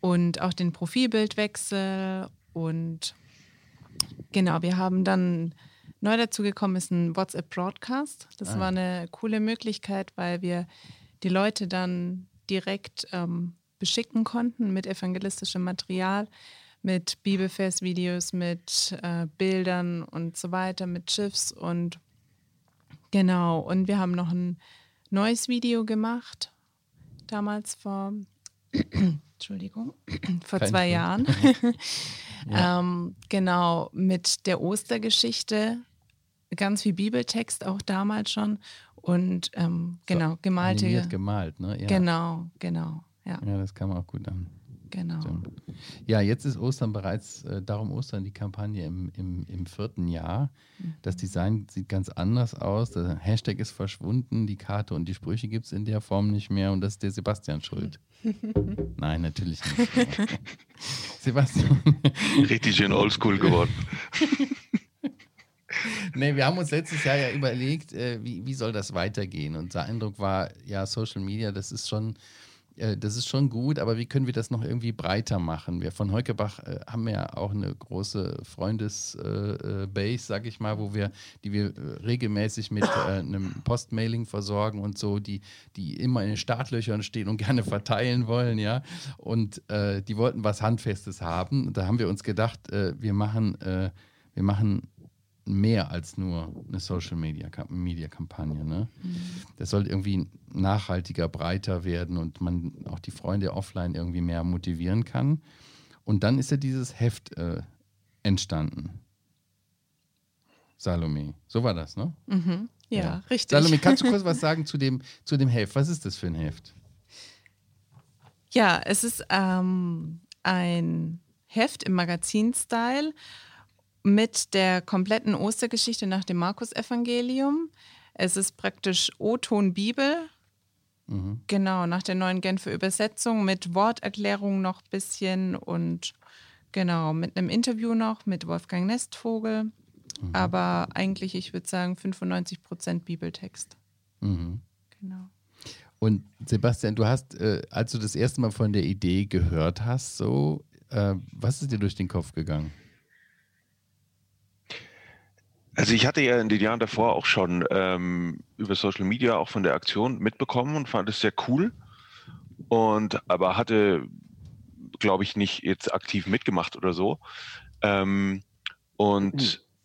und 0.00 0.40
auch 0.40 0.52
den 0.52 0.72
Profilbildwechsel 0.72 2.28
und 2.52 3.14
genau, 4.32 4.62
wir 4.62 4.76
haben 4.76 5.04
dann 5.04 5.54
neu 6.00 6.16
dazugekommen 6.16 6.76
ist 6.76 6.90
ein 6.90 7.14
WhatsApp 7.16 7.48
Broadcast. 7.50 8.28
Das 8.38 8.50
Ah. 8.50 8.58
war 8.58 8.68
eine 8.68 9.06
coole 9.10 9.38
Möglichkeit, 9.38 10.12
weil 10.16 10.42
wir 10.42 10.66
die 11.22 11.28
Leute 11.28 11.68
dann 11.68 12.26
direkt 12.50 13.06
ähm, 13.12 13.54
beschicken 13.78 14.24
konnten 14.24 14.72
mit 14.72 14.86
evangelistischem 14.86 15.62
Material 15.62 16.26
mit 16.82 17.22
Bibelversvideos, 17.22 18.32
mit 18.32 18.98
äh, 19.02 19.26
Bildern 19.38 20.02
und 20.02 20.36
so 20.36 20.50
weiter, 20.50 20.86
mit 20.86 21.10
Schiffs 21.10 21.52
und 21.52 21.98
genau. 23.10 23.60
Und 23.60 23.86
wir 23.88 23.98
haben 23.98 24.12
noch 24.12 24.30
ein 24.32 24.58
neues 25.10 25.48
Video 25.48 25.84
gemacht, 25.84 26.52
damals 27.32 27.74
vor, 27.74 28.12
Entschuldigung, 29.34 29.94
vor 30.44 30.58
Kein 30.58 30.68
zwei 30.68 30.84
Schuld. 30.84 30.92
Jahren. 30.92 31.26
Ja. 32.50 32.80
ähm, 32.80 33.14
genau, 33.28 33.88
mit 33.92 34.46
der 34.48 34.60
Ostergeschichte, 34.60 35.78
ganz 36.56 36.82
viel 36.82 36.92
Bibeltext 36.92 37.64
auch 37.64 37.80
damals 37.80 38.32
schon 38.32 38.58
und 38.96 39.52
ähm, 39.54 40.00
genau, 40.06 40.38
gemalte. 40.42 40.86
Animiert 40.86 41.08
gemalt, 41.08 41.60
ne? 41.60 41.80
Ja. 41.80 41.86
Genau, 41.86 42.50
genau, 42.58 43.04
ja. 43.24 43.38
Ja, 43.46 43.58
das 43.58 43.72
kam 43.74 43.92
auch 43.92 44.08
gut 44.08 44.26
an. 44.26 44.48
Genau. 44.92 45.22
Stimmt. 45.22 45.48
Ja, 46.06 46.20
jetzt 46.20 46.44
ist 46.44 46.58
Ostern 46.58 46.92
bereits, 46.92 47.44
äh, 47.44 47.62
darum 47.62 47.90
Ostern 47.90 48.24
die 48.24 48.30
Kampagne 48.30 48.84
im, 48.84 49.10
im, 49.16 49.46
im 49.48 49.64
vierten 49.64 50.06
Jahr. 50.06 50.50
Das 51.00 51.16
Design 51.16 51.66
sieht 51.70 51.88
ganz 51.88 52.10
anders 52.10 52.54
aus. 52.54 52.90
Der 52.90 53.16
Hashtag 53.16 53.58
ist 53.58 53.70
verschwunden, 53.70 54.46
die 54.46 54.56
Karte 54.56 54.94
und 54.94 55.06
die 55.06 55.14
Sprüche 55.14 55.48
gibt 55.48 55.64
es 55.64 55.72
in 55.72 55.86
der 55.86 56.02
Form 56.02 56.30
nicht 56.30 56.50
mehr 56.50 56.72
und 56.72 56.82
das 56.82 56.94
ist 56.94 57.02
der 57.02 57.10
Sebastian 57.10 57.62
schuld. 57.62 58.00
Nein, 58.96 59.22
natürlich 59.22 59.60
nicht. 59.78 59.90
Sebastian. 61.20 61.80
Richtig 62.50 62.76
schön 62.76 62.92
oldschool 62.92 63.38
geworden. 63.38 63.72
nee, 66.14 66.36
wir 66.36 66.44
haben 66.44 66.58
uns 66.58 66.70
letztes 66.70 67.02
Jahr 67.02 67.16
ja 67.16 67.30
überlegt, 67.30 67.94
äh, 67.94 68.22
wie, 68.22 68.44
wie 68.44 68.54
soll 68.54 68.72
das 68.72 68.92
weitergehen? 68.92 69.56
Und 69.56 69.72
der 69.72 69.84
Eindruck 69.84 70.18
war, 70.18 70.50
ja, 70.66 70.84
Social 70.84 71.22
Media, 71.22 71.50
das 71.50 71.72
ist 71.72 71.88
schon 71.88 72.14
äh, 72.76 72.96
das 72.96 73.16
ist 73.16 73.28
schon 73.28 73.50
gut, 73.50 73.78
aber 73.78 73.98
wie 73.98 74.06
können 74.06 74.26
wir 74.26 74.32
das 74.32 74.50
noch 74.50 74.62
irgendwie 74.62 74.92
breiter 74.92 75.38
machen? 75.38 75.80
Wir 75.80 75.92
von 75.92 76.12
Heukebach 76.12 76.60
äh, 76.60 76.80
haben 76.86 77.06
ja 77.08 77.36
auch 77.36 77.52
eine 77.52 77.74
große 77.74 78.38
Freundesbase, 78.42 79.92
äh, 79.94 80.14
äh 80.14 80.18
sag 80.18 80.46
ich 80.46 80.60
mal, 80.60 80.78
wo 80.78 80.94
wir, 80.94 81.10
die 81.44 81.52
wir 81.52 81.66
äh, 81.66 82.04
regelmäßig 82.04 82.70
mit 82.70 82.88
einem 82.88 83.54
Postmailing 83.64 84.26
versorgen 84.26 84.80
und 84.80 84.98
so, 84.98 85.18
die, 85.18 85.40
die 85.76 85.96
immer 85.96 86.22
in 86.22 86.28
den 86.28 86.36
Startlöchern 86.36 87.02
stehen 87.02 87.28
und 87.28 87.36
gerne 87.36 87.62
verteilen 87.62 88.26
wollen, 88.26 88.58
ja. 88.58 88.82
Und 89.18 89.62
die 89.70 90.16
wollten 90.16 90.44
was 90.44 90.62
Handfestes 90.62 91.20
haben. 91.20 91.72
Da 91.72 91.86
haben 91.86 91.98
wir 91.98 92.08
uns 92.08 92.22
gedacht, 92.22 92.60
wir 92.70 93.12
machen, 93.12 93.56
wir 93.60 94.42
machen 94.42 94.88
mehr 95.44 95.90
als 95.90 96.16
nur 96.16 96.52
eine 96.68 96.80
Social 96.80 97.16
Media, 97.16 97.48
Media 97.68 98.08
Kampagne. 98.08 98.64
Ne? 98.64 98.88
Mhm. 99.02 99.16
Das 99.56 99.70
soll 99.70 99.86
irgendwie 99.86 100.28
nachhaltiger, 100.52 101.28
breiter 101.28 101.84
werden 101.84 102.16
und 102.16 102.40
man 102.40 102.72
auch 102.86 102.98
die 102.98 103.10
Freunde 103.10 103.52
offline 103.52 103.94
irgendwie 103.94 104.20
mehr 104.20 104.44
motivieren 104.44 105.04
kann. 105.04 105.42
Und 106.04 106.24
dann 106.24 106.38
ist 106.38 106.50
ja 106.50 106.56
dieses 106.56 106.98
Heft 106.98 107.36
äh, 107.36 107.62
entstanden. 108.22 109.00
Salome, 110.76 111.34
so 111.46 111.62
war 111.62 111.74
das, 111.74 111.96
ne? 111.96 112.12
Mhm. 112.26 112.68
Ja, 112.88 113.00
ja, 113.00 113.22
richtig. 113.30 113.56
Salome, 113.56 113.78
kannst 113.78 114.02
du 114.02 114.08
kurz 114.10 114.24
was 114.24 114.40
sagen 114.40 114.66
zu 114.66 114.78
dem, 114.78 115.00
zu 115.24 115.36
dem 115.36 115.48
Heft? 115.48 115.74
Was 115.76 115.88
ist 115.88 116.04
das 116.04 116.16
für 116.16 116.26
ein 116.26 116.34
Heft? 116.34 116.74
Ja, 118.50 118.80
es 118.84 119.04
ist 119.04 119.24
ähm, 119.30 120.20
ein 120.42 121.20
Heft 121.46 121.84
im 121.84 121.92
Magazin-Style 121.92 123.14
mit 124.02 124.54
der 124.54 124.80
kompletten 124.80 125.34
Ostergeschichte 125.34 126.06
nach 126.06 126.24
dem 126.24 126.38
Markus-Evangelium. 126.38 127.70
Es 128.14 128.36
ist 128.36 128.56
praktisch 128.56 129.10
O-Ton 129.18 129.74
Bibel. 129.74 130.28
Mhm. 131.06 131.40
Genau, 131.46 131.86
nach 131.86 132.02
der 132.02 132.14
neuen 132.14 132.40
Genfer 132.40 132.72
Übersetzung 132.72 133.44
mit 133.44 133.74
Worterklärung 133.74 134.60
noch 134.60 134.82
ein 134.82 134.90
bisschen 134.90 135.56
und 135.56 136.12
genau, 136.72 137.12
mit 137.12 137.36
einem 137.36 137.48
Interview 137.48 137.94
noch 137.94 138.26
mit 138.26 138.46
Wolfgang 138.46 138.86
Nestvogel. 138.86 139.64
Mhm. 139.64 140.30
Aber 140.32 140.88
eigentlich, 140.94 141.34
ich 141.34 141.52
würde 141.52 141.68
sagen, 141.68 141.96
95 141.96 142.62
Prozent 142.62 143.04
Bibeltext. 143.04 143.76
Mhm. 144.20 144.60
Genau. 145.00 145.28
Und 145.98 146.24
Sebastian, 146.46 146.96
du 146.96 147.04
hast, 147.06 147.34
äh, 147.40 147.62
als 147.70 147.92
du 147.92 147.98
das 147.98 148.16
erste 148.16 148.40
Mal 148.40 148.50
von 148.50 148.72
der 148.72 148.84
Idee 148.84 149.26
gehört 149.26 149.84
hast, 149.84 150.16
so, 150.16 150.64
äh, 150.90 151.14
was 151.32 151.62
ist 151.62 151.70
dir 151.70 151.78
durch 151.78 151.94
den 151.94 152.08
Kopf 152.08 152.32
gegangen? 152.32 152.72
Also 155.74 155.94
ich 155.94 156.06
hatte 156.06 156.20
ja 156.20 156.38
in 156.40 156.48
den 156.48 156.60
Jahren 156.60 156.80
davor 156.80 157.14
auch 157.14 157.24
schon 157.24 157.64
ähm, 157.70 158.40
über 158.58 158.74
Social 158.74 159.06
Media 159.06 159.36
auch 159.36 159.48
von 159.48 159.62
der 159.62 159.74
Aktion 159.74 160.18
mitbekommen 160.18 160.76
und 160.76 160.88
fand 160.88 161.08
es 161.08 161.20
sehr 161.20 161.32
cool. 161.48 161.72
Und 162.68 163.20
aber 163.28 163.56
hatte, 163.56 164.06
glaube 164.98 165.24
ich, 165.24 165.36
nicht 165.36 165.62
jetzt 165.62 165.92
aktiv 165.92 166.26
mitgemacht 166.26 166.76
oder 166.76 166.92
so. 166.92 167.18
Ähm, 167.80 168.42
und 168.96 169.34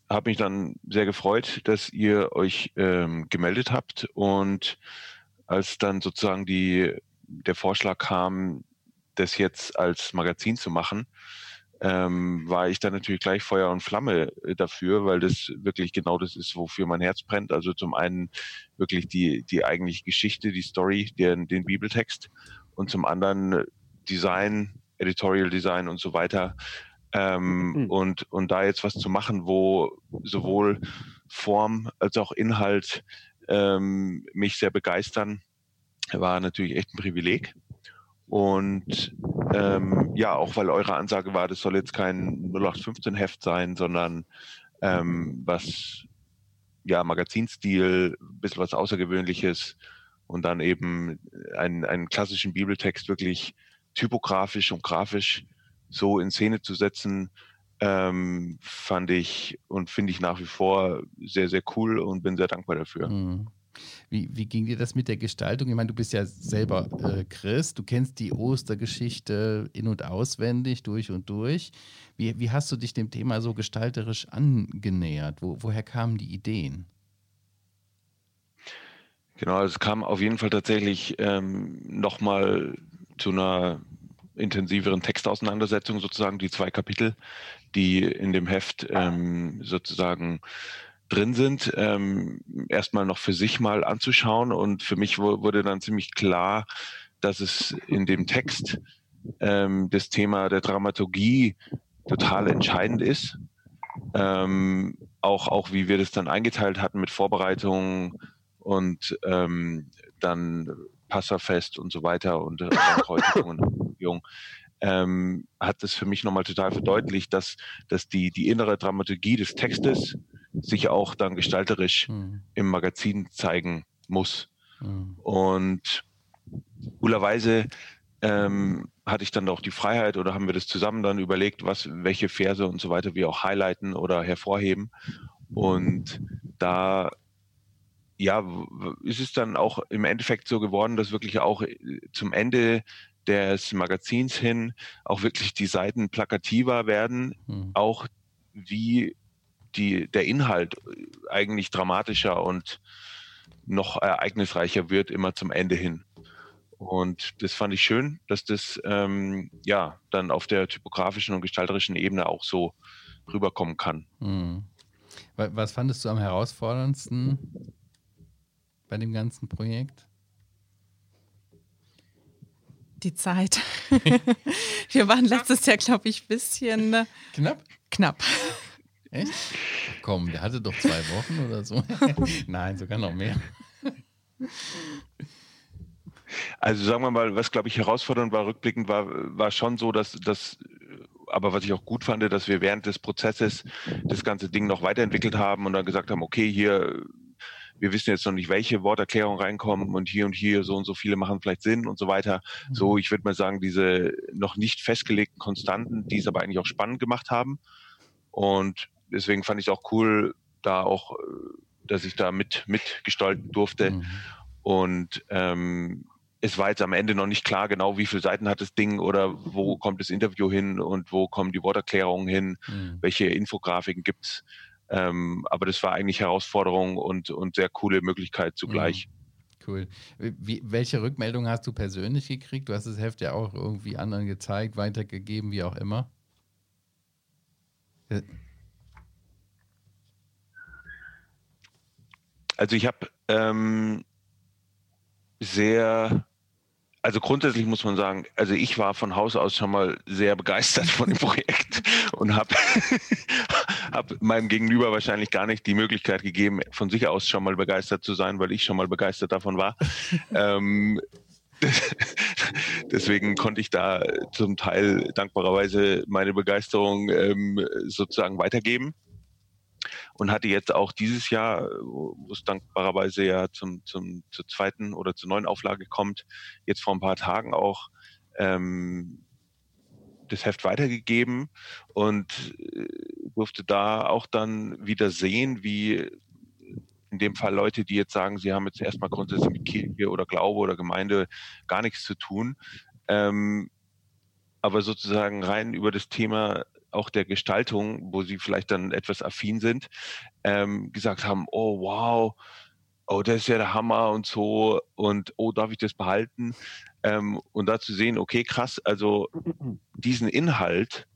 mhm. 0.10 0.14
habe 0.14 0.30
mich 0.30 0.38
dann 0.38 0.76
sehr 0.90 1.06
gefreut, 1.06 1.62
dass 1.64 1.90
ihr 1.90 2.34
euch 2.34 2.74
ähm, 2.76 3.28
gemeldet 3.30 3.72
habt. 3.72 4.10
Und 4.14 4.78
als 5.48 5.78
dann 5.78 6.02
sozusagen 6.02 6.46
die, 6.46 6.94
der 7.24 7.56
Vorschlag 7.56 7.98
kam, 7.98 8.66
das 9.16 9.38
jetzt 9.38 9.80
als 9.80 10.14
Magazin 10.14 10.58
zu 10.58 10.70
machen, 10.70 11.08
ähm, 11.82 12.48
war 12.48 12.70
ich 12.70 12.80
dann 12.80 12.94
natürlich 12.94 13.22
gleich 13.22 13.44
Feuer 13.44 13.70
und 13.70 13.84
Flamme 13.84 14.32
äh, 14.46 14.56
dafür, 14.56 15.06
weil 15.06 15.20
das 15.20 15.52
wirklich 15.58 15.94
genau 15.94 16.18
das 16.18 16.36
ist, 16.36 16.56
wofür 16.56 16.86
mein 16.88 17.02
Herz 17.02 17.24
brennt. 17.24 17.52
Also 17.52 17.74
zum 17.74 17.94
einen 17.94 18.30
wirklich 18.78 19.08
die, 19.08 19.44
die 19.44 19.64
eigentliche 19.64 20.04
Geschichte, 20.04 20.52
die 20.52 20.62
Story, 20.62 21.12
den, 21.18 21.48
den 21.48 21.66
Bibeltext 21.66 22.30
und 22.76 22.90
zum 22.90 23.06
anderen 23.06 23.64
Design, 24.10 24.74
Editorial 24.98 25.50
Design 25.50 25.88
und 25.88 26.00
so 26.00 26.14
weiter. 26.14 26.56
Ähm, 27.14 27.72
mhm. 27.72 27.86
und, 27.90 28.32
und 28.32 28.52
da 28.52 28.64
jetzt 28.64 28.84
was 28.84 28.94
zu 28.94 29.10
machen, 29.10 29.46
wo 29.46 29.98
sowohl 30.24 30.82
Form 31.30 31.90
als 32.00 32.18
auch 32.18 32.32
Inhalt 32.34 33.04
ähm, 33.48 34.26
mich 34.34 34.58
sehr 34.58 34.72
begeistern, 34.72 35.42
war 36.12 36.40
natürlich 36.40 36.76
echt 36.76 36.94
ein 36.94 36.98
Privileg. 36.98 37.54
Und 38.28 39.16
ähm, 39.54 40.12
ja, 40.16 40.36
auch 40.36 40.56
weil 40.58 40.70
eure 40.70 40.96
Ansage 40.96 41.34
war, 41.34 41.48
das 41.48 41.62
soll 41.62 41.76
jetzt 41.76 41.94
kein 41.94 42.52
0815-Heft 42.52 43.42
sein, 43.42 43.76
sondern 43.76 44.26
ähm, 44.82 45.42
was, 45.46 46.04
ja, 46.84 47.04
Magazinstil, 47.04 48.18
ein 48.20 48.40
bisschen 48.40 48.62
was 48.62 48.74
Außergewöhnliches 48.74 49.78
und 50.28 50.44
dann 50.44 50.60
eben 50.60 51.20
einen, 51.58 51.86
einen 51.86 52.10
klassischen 52.10 52.54
Bibeltext 52.54 53.08
wirklich 53.08 53.56
typografisch 53.94 54.72
und 54.72 54.84
grafisch 54.84 55.46
so 55.90 56.20
in 56.20 56.32
Szene 56.32 56.62
zu 56.62 56.76
setzen, 56.76 57.32
ähm, 57.80 58.58
fand 58.62 59.10
ich 59.12 59.60
und 59.68 59.90
finde 59.90 60.12
ich 60.12 60.20
nach 60.20 60.40
wie 60.40 60.46
vor 60.46 61.04
sehr, 61.24 61.48
sehr 61.48 61.62
cool 61.76 62.00
und 62.00 62.24
bin 62.24 62.36
sehr 62.36 62.48
dankbar 62.48 62.76
dafür. 62.76 63.10
Mhm. 63.10 63.48
Wie, 64.10 64.30
wie 64.34 64.46
ging 64.46 64.66
dir 64.66 64.78
das 64.78 64.96
mit 64.96 65.08
der 65.08 65.18
Gestaltung? 65.18 65.70
Ich 65.70 65.76
meine, 65.76 65.88
du 65.88 65.94
bist 65.94 66.14
ja 66.14 66.26
selber 66.26 66.90
äh, 67.00 67.24
Christ, 67.26 67.78
du 67.80 67.84
kennst 67.84 68.20
die 68.20 68.34
Ostergeschichte 68.34 69.70
in- 69.74 69.88
und 69.88 70.04
auswendig, 70.04 70.84
durch 70.84 71.12
und 71.12 71.30
durch. 71.30 71.72
Wie, 72.18 72.40
wie 72.40 72.52
hast 72.52 72.72
du 72.72 72.76
dich 72.76 72.94
dem 72.94 73.12
Thema 73.12 73.42
so 73.42 73.54
gestalterisch 73.54 74.28
angenähert? 74.30 75.42
Wo, 75.42 75.58
woher 75.62 75.84
kamen 75.84 76.18
die 76.18 76.34
Ideen? 76.34 76.86
Genau, 79.36 79.64
es 79.64 79.80
kam 79.80 80.04
auf 80.04 80.20
jeden 80.20 80.40
Fall 80.40 80.50
tatsächlich 80.50 81.16
ähm, 81.20 81.80
nochmal 81.84 82.76
zu 83.20 83.30
einer 83.30 83.82
intensiveren 84.36 85.02
Textauseinandersetzung, 85.02 86.00
sozusagen 86.00 86.40
die 86.40 86.50
zwei 86.50 86.72
Kapitel, 86.72 87.16
die 87.76 88.04
in 88.04 88.34
dem 88.34 88.48
Heft 88.48 88.88
ähm, 88.90 89.62
sozusagen 89.64 90.40
drin 91.10 91.34
sind, 91.34 91.72
ähm, 91.76 92.42
erstmal 92.70 93.06
noch 93.06 93.18
für 93.18 93.34
sich 93.34 93.60
mal 93.60 93.84
anzuschauen. 93.84 94.52
Und 94.52 94.84
für 94.84 94.96
mich 94.96 95.20
wurde 95.20 95.64
dann 95.64 95.82
ziemlich 95.82 96.14
klar, 96.14 96.66
dass 97.22 97.40
es 97.40 97.76
in 97.88 98.06
dem 98.06 98.28
Text 98.28 98.80
ähm, 99.40 99.90
das 99.90 100.10
Thema 100.10 100.50
der 100.50 100.62
Dramaturgie 100.62 101.56
total 102.08 102.48
entscheidend 102.48 103.02
ist. 103.02 103.38
Ähm, 104.14 104.98
auch, 105.22 105.48
auch 105.48 105.72
wie 105.72 105.88
wir 105.88 105.98
das 105.98 106.12
dann 106.12 106.28
eingeteilt 106.28 106.80
hatten 106.80 107.00
mit 107.00 107.10
Vorbereitungen 107.10 108.14
und 108.60 109.18
ähm, 109.26 109.90
dann 110.20 110.70
Passafest 111.10 111.80
und 111.80 111.92
so 111.92 112.04
weiter 112.04 112.44
und 112.44 112.62
äh, 112.62 112.70
Häutigung 113.08 114.22
ähm, 114.82 115.48
hat 115.60 115.84
das 115.84 115.94
für 115.94 116.06
mich 116.06 116.24
nochmal 116.24 116.44
total 116.44 116.72
verdeutlicht, 116.72 117.34
dass, 117.34 117.56
dass 117.88 118.08
die, 118.08 118.32
die 118.32 118.50
innere 118.50 118.78
Dramaturgie 118.78 119.36
des 119.36 119.56
Textes 119.56 120.18
sich 120.62 120.90
auch 120.90 121.16
dann 121.16 121.36
gestalterisch 121.36 122.10
mhm. 122.10 122.42
im 122.54 122.68
Magazin 122.68 123.28
zeigen 123.32 123.84
muss. 124.08 124.50
Mhm. 124.80 125.16
Und 125.24 126.04
coolerweise 127.00 127.68
ähm, 128.22 128.88
hatte 129.06 129.24
ich 129.24 129.32
dann 129.32 129.50
auch 129.50 129.62
die 129.62 129.72
Freiheit 129.72 130.18
oder 130.18 130.34
haben 130.34 130.48
wir 130.48 130.54
das 130.54 130.68
zusammen 130.68 131.04
dann 131.04 131.20
überlegt, 131.20 131.64
was, 131.64 131.88
welche 131.92 132.30
Verse 132.30 132.66
und 132.68 132.82
so 132.82 132.90
weiter 132.90 133.16
wir 133.16 133.30
auch 133.30 133.44
highlighten 133.44 133.94
oder 133.94 134.24
hervorheben. 134.24 134.92
Und 135.54 136.22
da 136.60 137.12
ja, 138.18 138.44
ist 139.04 139.20
es 139.20 139.32
dann 139.32 139.56
auch 139.56 139.80
im 139.90 140.04
Endeffekt 140.04 140.48
so 140.48 140.60
geworden, 140.60 140.98
dass 140.98 141.12
wirklich 141.12 141.40
auch 141.40 141.62
äh, 141.62 141.78
zum 142.14 142.34
Ende 142.34 142.84
des 143.28 143.74
Magazins 143.74 144.36
hin 144.36 144.74
auch 145.06 145.22
wirklich 145.22 145.54
die 145.54 145.68
Seiten 145.68 146.10
plakativer 146.10 146.88
werden, 146.88 147.36
mhm. 147.46 147.72
auch 147.74 148.08
wie 148.54 149.16
die, 149.76 150.08
der 150.08 150.26
Inhalt 150.26 150.76
eigentlich 151.30 151.70
dramatischer 151.70 152.44
und 152.44 152.80
noch 153.66 154.02
ereignisreicher 154.02 154.90
wird, 154.90 155.12
immer 155.12 155.36
zum 155.36 155.52
Ende 155.52 155.76
hin. 155.76 156.04
Und 156.78 157.42
das 157.42 157.54
fand 157.54 157.74
ich 157.74 157.82
schön, 157.82 158.20
dass 158.28 158.44
das 158.44 158.80
ähm, 158.86 159.50
ja 159.66 160.00
dann 160.12 160.32
auf 160.32 160.48
der 160.48 160.68
typografischen 160.68 161.34
und 161.34 161.42
gestalterischen 161.42 161.96
Ebene 161.96 162.28
auch 162.28 162.44
so 162.44 162.74
rüberkommen 163.32 163.78
kann. 163.78 164.06
Mhm. 164.20 164.64
Was 165.36 165.72
fandest 165.72 166.06
du 166.06 166.10
am 166.10 166.18
herausforderndsten 166.20 167.74
bei 168.90 168.98
dem 168.98 169.12
ganzen 169.12 169.48
Projekt? 169.48 170.08
Die 172.98 173.14
Zeit. 173.14 173.62
Wir 174.92 175.08
waren 175.08 175.26
letztes 175.26 175.66
Jahr, 175.66 175.78
glaube 175.78 176.10
ich, 176.10 176.24
ein 176.24 176.28
bisschen 176.28 176.94
äh, 176.94 177.06
Knapp? 177.34 177.64
knapp. 177.92 178.24
Echt? 179.18 179.34
Komm, 180.04 180.32
der 180.32 180.42
hatte 180.42 180.62
doch 180.62 180.78
zwei 180.78 181.02
Wochen 181.16 181.46
oder 181.46 181.64
so. 181.64 181.84
Nein, 182.48 182.78
sogar 182.78 183.00
noch 183.00 183.14
mehr. 183.14 183.36
Also 186.60 186.84
sagen 186.84 187.02
wir 187.02 187.12
mal, 187.12 187.36
was 187.36 187.52
glaube 187.52 187.68
ich 187.68 187.78
herausfordernd 187.78 188.32
war, 188.32 188.46
rückblickend 188.46 188.88
war, 188.88 189.08
war 189.38 189.50
schon 189.50 189.78
so, 189.78 189.92
dass 189.92 190.12
das, 190.12 190.58
aber 191.28 191.52
was 191.52 191.64
ich 191.64 191.74
auch 191.74 191.84
gut 191.84 192.04
fand, 192.04 192.22
dass 192.32 192.48
wir 192.48 192.62
während 192.62 192.86
des 192.86 193.00
Prozesses 193.00 193.64
das 194.04 194.24
ganze 194.24 194.50
Ding 194.50 194.68
noch 194.68 194.84
weiterentwickelt 194.84 195.36
haben 195.36 195.66
und 195.66 195.74
dann 195.74 195.86
gesagt 195.86 196.12
haben, 196.12 196.22
okay, 196.22 196.52
hier, 196.52 197.04
wir 197.80 197.94
wissen 197.94 198.12
jetzt 198.12 198.26
noch 198.26 198.34
nicht, 198.34 198.50
welche 198.50 198.84
Worterklärungen 198.84 199.40
reinkommen 199.40 199.96
und 199.96 200.10
hier 200.10 200.28
und 200.28 200.34
hier 200.34 200.64
so 200.64 200.76
und 200.76 200.86
so 200.86 200.94
viele 200.94 201.16
machen 201.16 201.40
vielleicht 201.42 201.64
Sinn 201.64 201.88
und 201.88 201.98
so 201.98 202.08
weiter. 202.08 202.42
So, 202.72 202.98
ich 202.98 203.10
würde 203.10 203.24
mal 203.24 203.34
sagen, 203.34 203.62
diese 203.62 204.14
noch 204.34 204.58
nicht 204.58 204.82
festgelegten 204.82 205.40
Konstanten, 205.40 206.08
die 206.08 206.18
es 206.18 206.28
aber 206.28 206.42
eigentlich 206.42 206.60
auch 206.60 206.66
spannend 206.66 207.00
gemacht 207.00 207.32
haben. 207.32 207.60
Und 208.32 208.90
deswegen 209.12 209.44
fand 209.44 209.60
ich 209.60 209.68
es 209.68 209.74
auch 209.74 209.92
cool, 209.92 210.36
da 210.62 210.84
auch, 210.84 211.12
äh, 211.12 211.16
dass 211.86 212.06
ich 212.06 212.16
da 212.16 212.32
mit 212.32 212.64
mitgestalten 212.68 213.52
durfte. 213.52 213.92
Mhm. 213.92 214.06
Und 214.64 215.26
ähm, 215.30 216.06
es 216.42 216.58
war 216.58 216.70
jetzt 216.70 216.82
am 216.82 216.94
Ende 216.94 217.16
noch 217.16 217.26
nicht 217.26 217.44
klar 217.44 217.68
genau, 217.68 217.98
wie 217.98 218.06
viele 218.06 218.22
Seiten 218.22 218.48
hat 218.48 218.62
das 218.62 218.74
Ding 218.74 219.00
oder 219.00 219.34
wo 219.46 219.78
kommt 219.78 220.00
das 220.00 220.10
Interview 220.10 220.52
hin 220.52 220.80
und 220.80 221.12
wo 221.12 221.28
kommen 221.28 221.52
die 221.52 221.64
Worterklärungen 221.64 222.28
hin, 222.28 222.58
Mhm. 222.68 222.98
welche 223.02 223.26
Infografiken 223.26 224.04
gibt's. 224.04 224.44
Ähm, 224.90 225.46
aber 225.50 225.66
das 225.66 225.82
war 225.84 225.94
eigentlich 225.94 226.20
Herausforderung 226.20 226.98
und, 226.98 227.30
und 227.30 227.56
sehr 227.56 227.70
coole 227.70 228.02
Möglichkeit 228.02 228.58
zugleich. 228.58 229.10
Cool. 229.66 229.88
Wie, 230.18 230.62
welche 230.64 231.02
Rückmeldung 231.02 231.48
hast 231.48 231.68
du 231.68 231.74
persönlich 231.74 232.30
gekriegt? 232.30 232.70
Du 232.70 232.74
hast 232.74 232.86
das 232.86 232.98
Heft 232.98 233.20
ja 233.20 233.34
auch 233.34 233.54
irgendwie 233.54 233.98
anderen 233.98 234.26
gezeigt, 234.26 234.78
weitergegeben, 234.78 235.52
wie 235.52 235.64
auch 235.64 235.76
immer. 235.76 236.10
Also 242.58 242.76
ich 242.76 242.88
habe 242.88 243.08
ähm, 243.28 244.04
sehr, 245.40 246.26
also 247.04 247.20
grundsätzlich 247.20 247.68
muss 247.68 247.84
man 247.84 247.96
sagen, 247.96 248.26
also 248.36 248.56
ich 248.56 248.80
war 248.80 248.96
von 248.96 249.16
Haus 249.16 249.36
aus 249.36 249.56
schon 249.56 249.70
mal 249.70 249.98
sehr 250.08 250.36
begeistert 250.36 250.88
von 250.88 251.10
dem 251.10 251.20
Projekt 251.20 251.84
und 252.14 252.36
habe 252.36 252.56
hab 253.92 254.22
meinem 254.22 254.50
Gegenüber 254.50 254.92
wahrscheinlich 254.92 255.30
gar 255.30 255.46
nicht 255.46 255.68
die 255.68 255.76
Möglichkeit 255.76 256.24
gegeben, 256.24 256.62
von 256.72 256.90
sich 256.90 257.08
aus 257.08 257.28
schon 257.28 257.44
mal 257.44 257.56
begeistert 257.56 258.04
zu 258.04 258.16
sein, 258.16 258.40
weil 258.40 258.52
ich 258.52 258.64
schon 258.64 258.78
mal 258.78 258.88
begeistert 258.88 259.32
davon 259.32 259.58
war. 259.58 259.78
ähm, 260.34 261.00
Deswegen 262.92 263.36
konnte 263.36 263.62
ich 263.62 263.70
da 263.70 264.04
zum 264.32 264.58
Teil 264.58 265.12
dankbarerweise 265.16 266.04
meine 266.08 266.34
Begeisterung 266.34 267.10
ähm, 267.10 267.66
sozusagen 267.88 268.38
weitergeben 268.38 268.94
und 270.18 270.32
hatte 270.32 270.48
jetzt 270.48 270.74
auch 270.74 270.92
dieses 270.92 271.30
Jahr, 271.30 271.70
wo 271.82 272.16
wo 272.18 272.34
es 272.34 272.44
dankbarerweise 272.44 273.24
ja 273.24 273.48
zum, 273.52 273.86
zum, 273.86 274.24
zur 274.32 274.48
zweiten 274.48 274.94
oder 274.94 275.16
zur 275.16 275.30
neuen 275.30 275.46
Auflage 275.46 275.86
kommt, 275.86 276.26
jetzt 276.66 276.84
vor 276.84 276.94
ein 276.94 277.00
paar 277.00 277.16
Tagen 277.16 277.54
auch 277.54 277.90
ähm, 278.38 279.26
das 280.28 280.46
Heft 280.46 280.64
weitergegeben 280.64 281.50
und 281.94 282.56
äh, 282.60 282.88
durfte 283.36 283.64
da 283.64 284.08
auch 284.08 284.26
dann 284.26 284.86
wieder 284.86 285.10
sehen, 285.10 285.64
wie 285.64 286.10
in 287.10 287.20
dem 287.20 287.36
Fall 287.36 287.54
Leute, 287.54 287.86
die 287.86 287.96
jetzt 287.96 288.12
sagen, 288.12 288.38
sie 288.38 288.52
haben 288.52 288.66
jetzt 288.66 288.82
erstmal 288.82 289.10
grundsätzlich 289.10 289.52
mit 289.52 289.66
Kirche 289.66 290.10
oder 290.10 290.26
Glaube 290.26 290.60
oder 290.60 290.76
Gemeinde 290.76 291.28
gar 291.68 291.82
nichts 291.82 292.04
zu 292.04 292.16
tun, 292.16 292.56
ähm, 293.08 293.70
aber 294.62 294.82
sozusagen 294.82 295.44
rein 295.44 295.74
über 295.74 295.92
das 295.92 296.10
Thema 296.10 296.66
auch 296.92 297.10
der 297.10 297.26
Gestaltung, 297.26 298.14
wo 298.14 298.24
sie 298.24 298.40
vielleicht 298.40 298.72
dann 298.72 298.92
etwas 298.92 299.22
affin 299.22 299.60
sind, 299.60 299.88
ähm, 300.44 300.92
gesagt 300.92 301.26
haben, 301.26 301.46
oh 301.52 301.80
wow, 301.82 302.34
oh 303.08 303.24
das 303.24 303.38
ist 303.38 303.48
ja 303.48 303.58
der 303.58 303.74
Hammer 303.74 304.12
und 304.12 304.26
so 304.26 304.82
und 304.96 305.34
oh 305.38 305.52
darf 305.52 305.72
ich 305.72 305.78
das 305.78 305.94
behalten 305.94 306.56
ähm, 307.04 307.42
und 307.54 307.68
da 307.68 307.80
zu 307.80 307.94
sehen, 307.94 308.18
okay 308.18 308.44
krass, 308.44 308.80
also 308.84 309.30
diesen 309.96 310.28
Inhalt, 310.28 311.08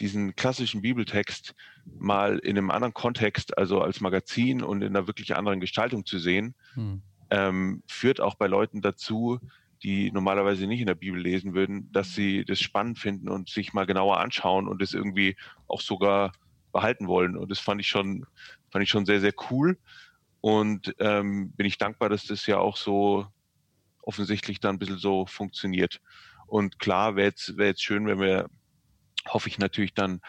diesen 0.00 0.36
klassischen 0.36 0.82
Bibeltext 0.82 1.54
mal 1.98 2.38
in 2.38 2.58
einem 2.58 2.70
anderen 2.70 2.94
Kontext, 2.94 3.56
also 3.56 3.80
als 3.80 4.00
Magazin 4.00 4.62
und 4.62 4.82
in 4.82 4.96
einer 4.96 5.06
wirklich 5.06 5.34
anderen 5.36 5.60
Gestaltung 5.60 6.04
zu 6.04 6.18
sehen, 6.18 6.54
hm. 6.74 7.02
ähm, 7.30 7.82
führt 7.86 8.20
auch 8.20 8.34
bei 8.34 8.46
Leuten 8.46 8.82
dazu, 8.82 9.40
die 9.84 10.10
normalerweise 10.12 10.66
nicht 10.66 10.80
in 10.80 10.86
der 10.88 10.96
Bibel 10.96 11.20
lesen 11.20 11.54
würden, 11.54 11.92
dass 11.92 12.14
sie 12.14 12.44
das 12.44 12.60
spannend 12.60 12.98
finden 12.98 13.28
und 13.28 13.50
sich 13.50 13.74
mal 13.74 13.86
genauer 13.86 14.18
anschauen 14.20 14.68
und 14.68 14.82
es 14.82 14.94
irgendwie 14.94 15.36
auch 15.68 15.82
sogar 15.82 16.32
behalten 16.72 17.08
wollen. 17.08 17.36
Und 17.36 17.50
das 17.50 17.60
fand 17.60 17.80
ich 17.80 17.88
schon, 17.88 18.26
fand 18.72 18.84
ich 18.84 18.90
schon 18.90 19.06
sehr, 19.06 19.20
sehr 19.20 19.34
cool. 19.50 19.78
Und 20.40 20.94
ähm, 20.98 21.52
bin 21.54 21.66
ich 21.66 21.78
dankbar, 21.78 22.08
dass 22.10 22.24
das 22.26 22.46
ja 22.46 22.58
auch 22.58 22.76
so 22.76 23.26
offensichtlich 24.02 24.60
dann 24.60 24.76
ein 24.76 24.78
bisschen 24.78 24.98
so 24.98 25.26
funktioniert. 25.26 26.00
Und 26.46 26.78
klar 26.78 27.16
wäre 27.16 27.28
jetzt, 27.28 27.56
wäre 27.56 27.68
jetzt 27.70 27.82
schön, 27.84 28.06
wenn 28.06 28.20
wir, 28.20 28.48
hoffe 29.28 29.48
ich 29.48 29.58
natürlich 29.58 29.94
dann 29.94 30.20